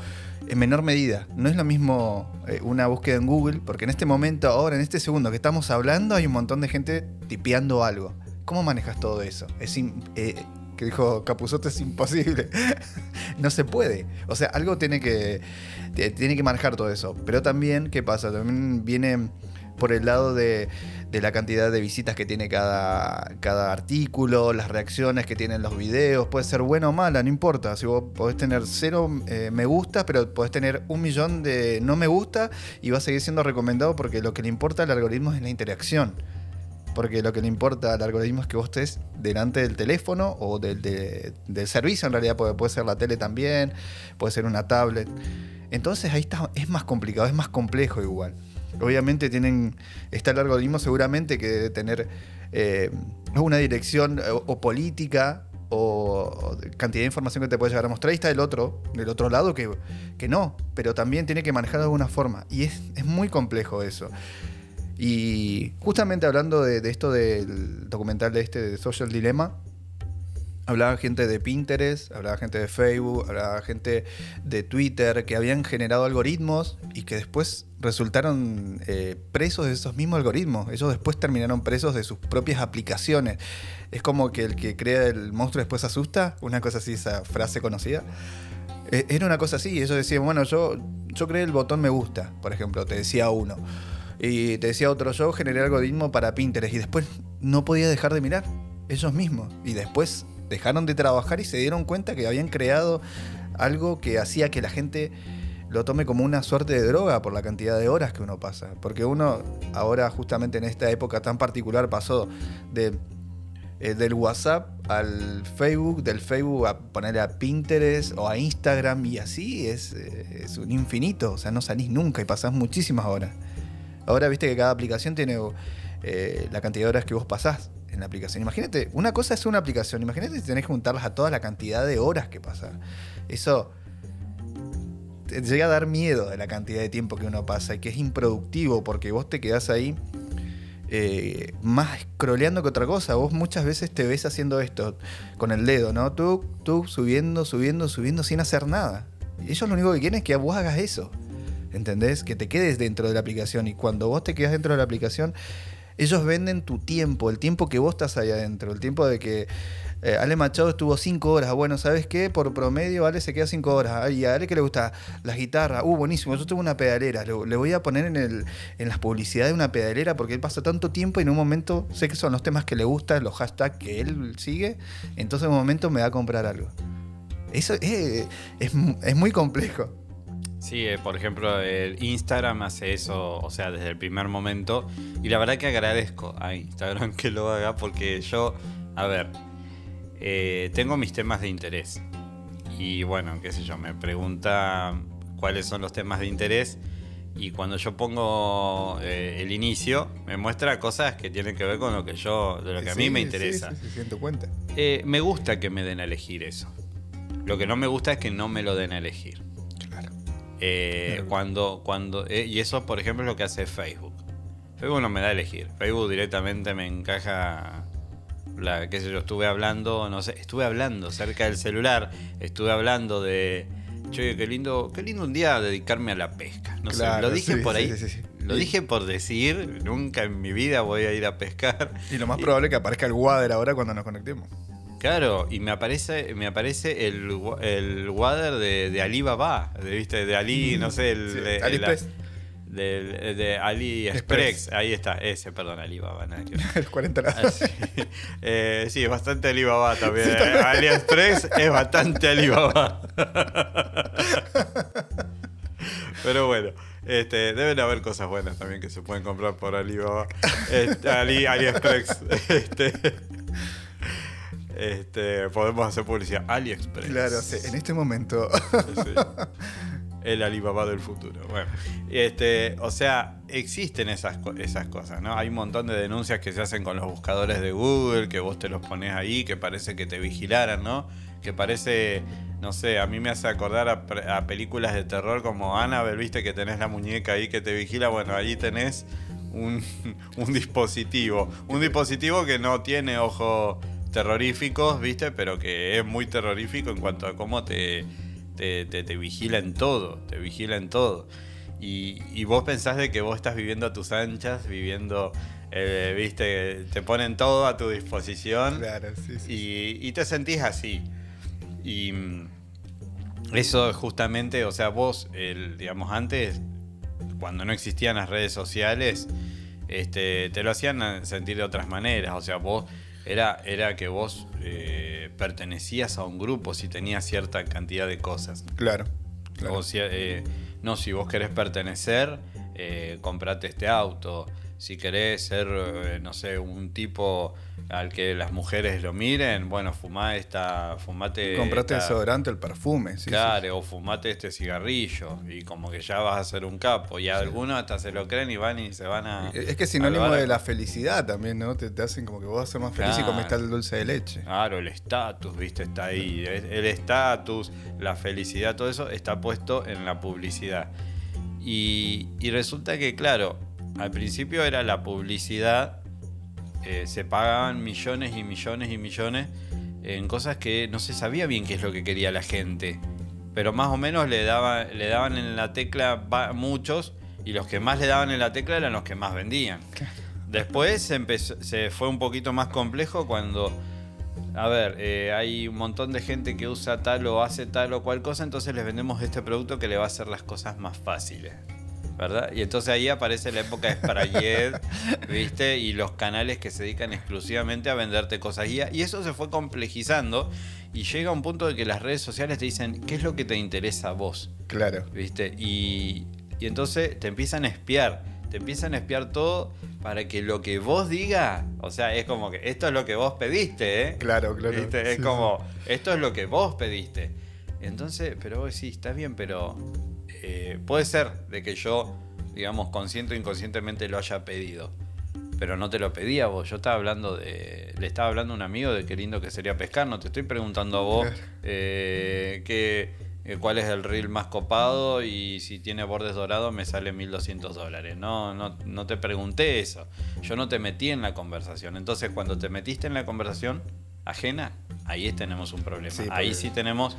[0.48, 1.28] en menor medida.
[1.36, 4.82] No es lo mismo eh, una búsqueda en Google, porque en este momento, ahora, en
[4.82, 8.14] este segundo que estamos hablando, hay un montón de gente tipeando algo.
[8.44, 9.46] ¿Cómo manejas todo eso?
[9.60, 10.36] Es eh,
[10.80, 12.48] que dijo Capuzote es imposible.
[13.38, 14.06] no se puede.
[14.28, 15.42] O sea, algo tiene que,
[16.16, 17.18] tiene que manejar todo eso.
[17.26, 18.32] Pero también, ¿qué pasa?
[18.32, 19.30] También viene
[19.78, 20.70] por el lado de,
[21.12, 26.30] la cantidad de visitas que tiene cada, cada artículo, las reacciones que tienen los videos,
[26.30, 27.76] puede ser buena o mala, no importa.
[27.76, 31.98] Si vos podés tener cero eh, me gusta, pero podés tener un millón de no
[31.98, 32.52] me gusta
[32.82, 35.50] y va a seguir siendo recomendado porque lo que le importa al algoritmo es la
[35.50, 36.14] interacción.
[37.00, 40.60] Porque lo que le importa al algoritmo es que vos estés delante del teléfono o
[40.60, 43.72] del, del servicio, en realidad puede, puede ser la tele también,
[44.18, 45.08] puede ser una tablet.
[45.72, 48.34] Entonces ahí está, es más complicado, es más complejo igual.
[48.82, 49.78] Obviamente tienen,
[50.12, 52.10] está el algoritmo seguramente que debe tener
[52.52, 52.92] eh,
[53.34, 58.10] una dirección eh, o, política o, cantidad de información que te puede llegar a mostrar.
[58.10, 59.70] Ahí está el otro, del otro lado, que,
[60.18, 62.46] que no, pero también tiene que manejar de alguna forma.
[62.50, 64.10] Y es, muy complejo eso.
[65.02, 69.56] Y justamente hablando de, esto del documental de este de Social Dilemma,
[70.66, 74.06] Hablaba gente de Pinterest, hablaba gente de Facebook, hablaba gente
[74.44, 80.18] de Twitter que habían generado algoritmos y que después resultaron eh, presos de esos mismos
[80.18, 80.72] algoritmos.
[80.72, 83.40] Ellos después terminaron presos de sus propias aplicaciones.
[83.90, 87.62] Es como que el que crea el monstruo después asusta, una cosa así, esa frase
[87.62, 88.04] conocida.
[88.92, 90.76] E, era una cosa así, ellos decían, bueno, yo,
[91.08, 93.58] yo creé el botón me gusta, por ejemplo, te decía uno.
[94.20, 97.06] Y te decía otro, yo generé algoritmo para Pinterest y después
[97.40, 98.44] no podía dejar de mirar
[98.90, 99.54] ellos mismos.
[99.64, 103.02] Y después dejaron de trabajar y se dieron cuenta que habían creado
[103.58, 105.12] algo que hacía que la gente
[105.70, 108.72] lo tome como una suerte de droga por la cantidad de horas que uno pasa.
[108.82, 109.42] Porque uno
[109.74, 112.28] ahora justamente en esta época tan particular pasó
[112.74, 112.98] de,
[113.80, 119.20] eh, del WhatsApp al Facebook, del Facebook a poner a Pinterest o a Instagram y
[119.20, 121.34] así es, eh, es un infinito.
[121.34, 123.32] O sea, no salís nunca y pasás muchísimas horas.
[124.10, 125.38] Ahora viste que cada aplicación tiene
[126.02, 128.42] eh, la cantidad de horas que vos pasás en la aplicación.
[128.42, 131.86] Imagínate, una cosa es una aplicación, imagínate si tenés que juntarlas a toda la cantidad
[131.86, 132.72] de horas que pasa.
[133.28, 133.70] Eso
[135.28, 137.90] te llega a dar miedo de la cantidad de tiempo que uno pasa y que
[137.90, 139.96] es improductivo porque vos te quedás ahí
[140.88, 143.14] eh, más scrolleando que otra cosa.
[143.14, 144.98] Vos muchas veces te ves haciendo esto
[145.38, 146.14] con el dedo, ¿no?
[146.14, 149.06] Tú, tú subiendo, subiendo, subiendo sin hacer nada.
[149.48, 151.12] Ellos lo único que quieren es que vos hagas eso.
[151.74, 152.24] ¿Entendés?
[152.24, 154.84] Que te quedes dentro de la aplicación y cuando vos te quedas dentro de la
[154.84, 155.34] aplicación
[156.00, 159.48] ellos venden tu tiempo, el tiempo que vos estás ahí adentro, el tiempo de que
[160.02, 161.54] eh, Ale Machado estuvo cinco horas.
[161.54, 162.30] Bueno, ¿sabes qué?
[162.30, 164.10] Por promedio, Ale se queda cinco horas.
[164.12, 164.94] Y a Ale que le gusta
[165.24, 165.84] las guitarras.
[165.84, 166.36] Uh, buenísimo.
[166.36, 167.26] Yo tengo una pedalera.
[167.26, 168.46] Le, voy a poner en, el,
[168.78, 172.08] en las publicidades una pedalera porque él pasa tanto tiempo y en un momento sé
[172.08, 174.78] que son los temas que le gustan, los hashtags que él sigue.
[175.18, 176.70] Entonces en un momento me va a comprar algo.
[177.52, 178.26] Eso es,
[178.60, 179.90] es muy complejo.
[180.60, 184.88] Sí, eh, por ejemplo, el Instagram hace eso, o sea, desde el primer momento.
[185.24, 188.56] Y la verdad que agradezco a Instagram que lo haga porque yo,
[188.96, 189.32] a ver,
[190.20, 192.02] eh, tengo mis temas de interés.
[192.78, 195.02] y bueno, qué sé yo, me pregunta
[195.38, 196.78] cuáles son los temas de interés
[197.36, 201.94] y cuando yo pongo eh, el inicio me muestra cosas que tienen que ver con
[201.94, 203.72] lo que yo, de lo que a mí me interesa.
[203.72, 204.50] Sí, sí, siento cuenta.
[204.76, 206.72] Eh, me gusta que me den a elegir eso.
[207.46, 209.42] Lo que no me gusta es que no me lo den a elegir.
[210.62, 214.14] Eh, cuando, cuando, eh, y eso, por ejemplo, es lo que hace Facebook.
[214.78, 215.68] Facebook no me da a elegir.
[215.78, 217.86] Facebook directamente me encaja.
[218.58, 223.22] La, qué sé yo, estuve hablando, no sé, estuve hablando cerca del celular, estuve hablando
[223.22, 223.68] de.
[224.12, 226.78] Che, qué lindo, qué lindo un día dedicarme a la pesca.
[226.84, 227.96] No sé, lo dije sí, por ahí.
[227.96, 228.22] sí, sí.
[228.40, 231.94] Lo dije por decir, nunca en mi vida voy a ir a pescar.
[232.10, 234.48] Y lo más probable es que aparezca el Wader ahora cuando nos conectemos.
[235.00, 237.30] Claro, y me aparece, me aparece el,
[237.62, 240.26] el water de, de Alibaba, de, ¿viste?
[240.26, 242.08] De Ali, no sé, el, Sí, de, el- AliExpress.
[242.68, 244.72] del- de AliExpress.
[244.74, 246.26] Ahí está, ese, perdón, Alibaba.
[246.28, 246.44] ver.
[246.76, 247.66] El 40 la- Ah, sí.
[248.42, 250.30] Eh, sí, es bastante Alibaba también.
[250.30, 250.34] ¿eh?
[250.66, 253.02] AliExpress es bastante Alibaba.
[256.24, 256.72] Pero bueno,
[257.08, 260.28] este, deben haber cosas buenas también que se pueden comprar por Alibaba.
[260.72, 262.18] Este, Ali, AliExpress.
[262.50, 262.92] Este,
[264.80, 266.46] este, podemos hacer publicidad.
[266.48, 267.08] AliExpress.
[267.08, 268.50] Claro, sí, en este momento.
[269.04, 269.14] Sí.
[270.24, 271.42] El Alibaba del futuro.
[271.50, 271.68] Bueno,
[272.10, 275.38] este, o sea, existen esas, esas cosas, ¿no?
[275.38, 278.60] Hay un montón de denuncias que se hacen con los buscadores de Google, que vos
[278.60, 281.08] te los pones ahí, que parece que te vigilaran, ¿no?
[281.42, 282.22] Que parece,
[282.60, 286.44] no sé, a mí me hace acordar a, a películas de terror como Annabelle, viste
[286.44, 289.06] que tenés la muñeca ahí que te vigila, bueno, ahí tenés
[289.54, 289.84] un,
[290.38, 291.50] un dispositivo.
[291.68, 293.78] Un dispositivo que no tiene ojos
[294.12, 298.06] terroríficos, viste, pero que es muy terrorífico en cuanto a cómo te
[298.60, 301.30] te, te, te vigila en todo, te vigila en todo.
[301.80, 305.32] Y, y vos pensás de que vos estás viviendo a tus anchas, viviendo,
[305.72, 309.54] eh, viste, te ponen todo a tu disposición claro, sí, sí.
[310.02, 311.02] y, y te sentís así.
[311.86, 312.50] Y mm,
[313.54, 316.60] eso justamente, o sea, vos, el, digamos, antes,
[317.40, 319.30] cuando no existían las redes sociales,
[319.88, 322.34] este, te lo hacían sentir de otras maneras.
[322.36, 322.84] O sea, vos
[323.30, 328.66] era, era que vos eh, pertenecías a un grupo si tenías cierta cantidad de cosas.
[328.76, 329.06] Claro.
[329.54, 329.76] claro.
[329.76, 330.44] O si, eh,
[330.82, 332.40] no, si vos querés pertenecer,
[332.74, 334.48] eh, comprate este auto.
[334.80, 337.54] Si querés ser, eh, no sé, un tipo
[337.90, 341.58] al que las mujeres lo miren, bueno, fumá esta, fumate.
[341.58, 343.18] Comprate esta- desodorante, el perfume.
[343.18, 343.30] Sí, sí.
[343.30, 345.38] claro, o fumate este cigarrillo.
[345.50, 347.20] Y como que ya vas a ser un capo.
[347.20, 349.50] Y algunos hasta se lo creen y van y se van a.
[349.54, 351.76] Es que es sinónimo de la felicidad también, ¿no?
[351.76, 353.34] Te, te hacen como que vos vas a ser más feliz y Claro.
[353.34, 354.42] comés el dulce de leche.
[354.44, 356.46] Claro, el estatus, viste, está ahí.
[356.48, 360.88] El estatus, la felicidad, todo eso está puesto en la publicidad.
[361.62, 363.60] Y, y resulta que, claro,
[364.00, 366.00] al principio era la publicidad,
[366.86, 369.48] eh, se pagaban millones y millones y millones
[370.04, 373.00] en cosas que no se sabía bien qué es lo que quería la gente.
[373.54, 376.24] Pero más o menos le, daba, le daban en la tecla
[376.54, 379.82] muchos y los que más le daban en la tecla eran los que más vendían.
[380.48, 383.72] Después se, empezó, se fue un poquito más complejo cuando,
[384.56, 388.02] a ver, eh, hay un montón de gente que usa tal o hace tal o
[388.02, 390.98] cual cosa, entonces les vendemos este producto que le va a hacer las cosas más
[390.98, 391.54] fáciles.
[392.20, 392.52] ¿Verdad?
[392.54, 394.74] Y entonces ahí aparece la época de Sprayed,
[395.30, 395.78] ¿viste?
[395.78, 398.68] Y los canales que se dedican exclusivamente a venderte cosas.
[398.68, 400.52] Y, y eso se fue complejizando
[400.94, 403.46] y llega un punto de que las redes sociales te dicen, ¿qué es lo que
[403.46, 404.50] te interesa a vos?
[404.68, 405.06] Claro.
[405.14, 405.54] ¿Viste?
[405.58, 406.26] Y,
[406.60, 408.26] y entonces te empiezan a espiar.
[408.52, 412.52] Te empiezan a espiar todo para que lo que vos diga, o sea, es como
[412.52, 414.16] que esto es lo que vos pediste, ¿eh?
[414.18, 414.76] Claro, claro.
[414.76, 415.10] ¿Viste?
[415.10, 417.32] Es Sí, como, esto es lo que vos pediste.
[417.80, 419.78] Entonces, pero vos sí, está bien, pero
[420.44, 422.16] eh, puede ser de que yo,
[422.54, 424.92] digamos, consciente o inconscientemente lo haya pedido.
[425.60, 426.70] Pero no te lo pedía vos.
[426.70, 427.94] Yo estaba hablando de.
[428.00, 430.08] Le estaba hablando a un amigo de qué lindo que sería pescar.
[430.08, 431.28] No te estoy preguntando a vos
[431.64, 433.14] eh, qué,
[433.44, 437.76] eh, cuál es el reel más copado y si tiene bordes dorados me sale 1200
[437.76, 438.16] dólares.
[438.16, 440.08] No, no, no te pregunté eso.
[440.42, 441.98] Yo no te metí en la conversación.
[441.98, 443.82] Entonces, cuando te metiste en la conversación
[444.24, 444.72] ajena,
[445.06, 446.16] ahí tenemos un problema.
[446.16, 447.18] Sí, ahí sí tenemos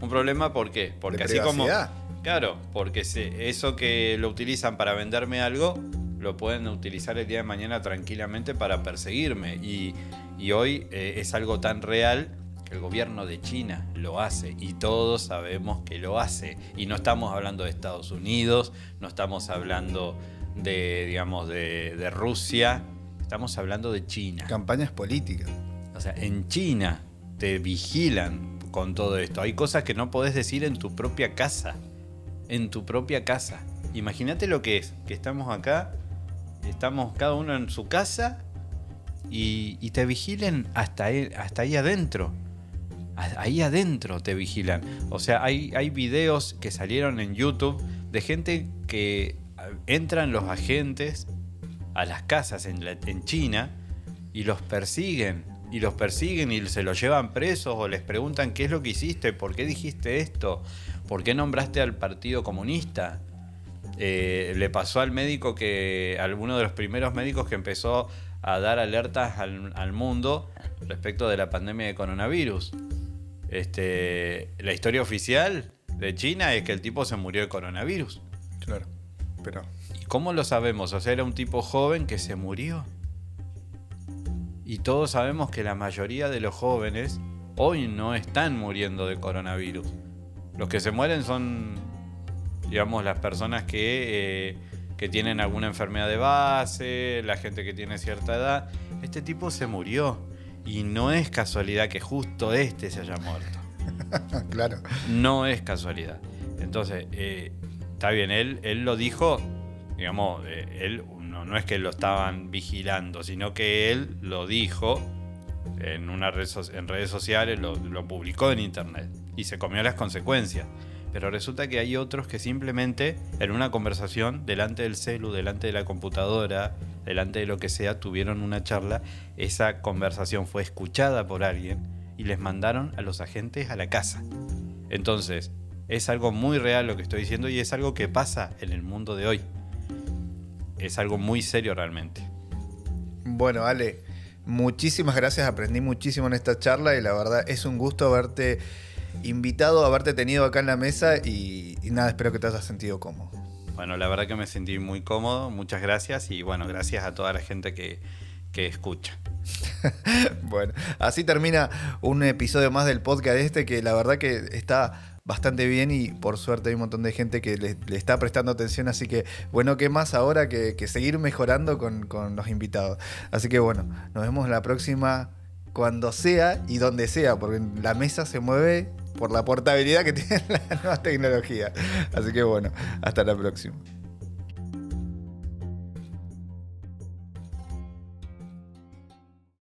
[0.00, 0.52] un problema.
[0.52, 0.94] ¿Por qué?
[1.00, 1.66] Porque así como.
[2.22, 5.74] Claro, porque eso que lo utilizan para venderme algo,
[6.18, 9.56] lo pueden utilizar el día de mañana tranquilamente para perseguirme.
[9.56, 9.94] Y,
[10.38, 14.74] y hoy eh, es algo tan real que el gobierno de China lo hace y
[14.74, 16.58] todos sabemos que lo hace.
[16.76, 20.18] Y no estamos hablando de Estados Unidos, no estamos hablando
[20.56, 22.82] de, digamos, de, de Rusia,
[23.22, 24.44] estamos hablando de China.
[24.46, 25.48] Campañas políticas.
[25.94, 27.02] O sea, en China
[27.38, 29.40] te vigilan con todo esto.
[29.40, 31.76] Hay cosas que no podés decir en tu propia casa.
[32.50, 33.60] En tu propia casa.
[33.94, 35.92] Imagínate lo que es, que estamos acá,
[36.68, 38.40] estamos cada uno en su casa
[39.30, 42.32] y, te vigilen hasta ahí, hasta ahí adentro.
[43.16, 44.82] Ahí adentro te vigilan.
[45.10, 49.36] O sea, hay, hay videos que salieron en YouTube de gente que
[49.86, 51.26] entran los agentes
[51.94, 53.70] a las casas en, en China
[54.32, 55.44] y los persiguen.
[55.72, 58.90] Y los persiguen y se los llevan presos o les preguntan qué es lo que
[58.90, 60.64] hiciste, por qué dijiste esto,
[61.10, 63.20] por qué nombraste al Partido Comunista.
[63.98, 68.08] Eh, le pasó al médico que, alguno de los primeros médicos que empezó
[68.42, 70.48] a dar alertas al, mundo
[70.86, 72.70] respecto de la pandemia de coronavirus.
[73.48, 78.20] Este, la historia oficial de China es que el tipo se murió de coronavirus.
[78.60, 78.86] Claro,
[79.42, 79.62] pero...
[80.00, 80.92] ¿Y cómo lo sabemos?
[80.92, 82.84] O sea, era un tipo joven que se murió.
[84.64, 87.18] Y todos sabemos que la mayoría de los jóvenes
[87.56, 89.92] hoy no están muriendo de coronavirus.
[90.56, 91.74] Los que se mueren son,
[92.68, 94.58] digamos, las personas que, eh,
[94.96, 98.68] que tienen alguna enfermedad de base, la gente que tiene cierta edad.
[99.02, 100.18] Este tipo se murió.
[100.66, 103.58] Y no es casualidad que justo este se haya muerto.
[104.50, 104.78] claro.
[105.08, 106.20] No es casualidad.
[106.60, 107.52] Entonces, eh,
[107.92, 109.40] está bien, él, él lo dijo,
[109.96, 115.00] digamos, eh, él no, es que lo estaban vigilando, sino que él lo dijo
[115.78, 119.94] en, una red, en redes sociales, lo, lo publicó en internet y se comió las
[119.94, 120.66] consecuencias.
[121.12, 125.72] Pero resulta que hay otros que simplemente en una conversación delante del celu, delante de
[125.72, 129.02] la computadora, delante de lo que sea, tuvieron una charla,
[129.36, 131.80] esa conversación fue escuchada por alguien
[132.16, 134.22] y les mandaron a los agentes a la casa.
[134.88, 135.50] Entonces,
[135.88, 138.82] es algo muy real lo que estoy diciendo y es algo que pasa en el
[138.82, 139.40] mundo de hoy
[140.80, 142.22] es algo muy serio realmente.
[143.24, 144.02] Bueno, Ale,
[144.46, 148.58] muchísimas gracias, aprendí muchísimo en esta charla y la verdad es un gusto haberte
[149.22, 153.30] invitado, haberte tenido acá en la mesa y, nada, espero que te hayas sentido cómodo.
[153.74, 157.32] Bueno, la verdad que me sentí muy cómodo, muchas gracias y bueno, gracias a toda
[157.32, 158.00] la gente que,
[158.52, 159.16] que escucha.
[160.42, 161.70] bueno, así termina
[162.02, 166.38] un episodio más del podcast este que la verdad que está bastante bien y por
[166.38, 169.88] suerte hay un montón de gente que le, está prestando atención, así que bueno, ¿qué
[169.88, 172.98] más ahora que, seguir mejorando con, con, los invitados?
[173.30, 175.30] Así que bueno, nos vemos la próxima
[175.72, 180.42] cuando sea y donde sea, porque la mesa se mueve por la portabilidad que tiene
[180.48, 181.72] la nueva tecnología.
[182.14, 182.70] Así que bueno,
[183.02, 183.74] hasta la próxima.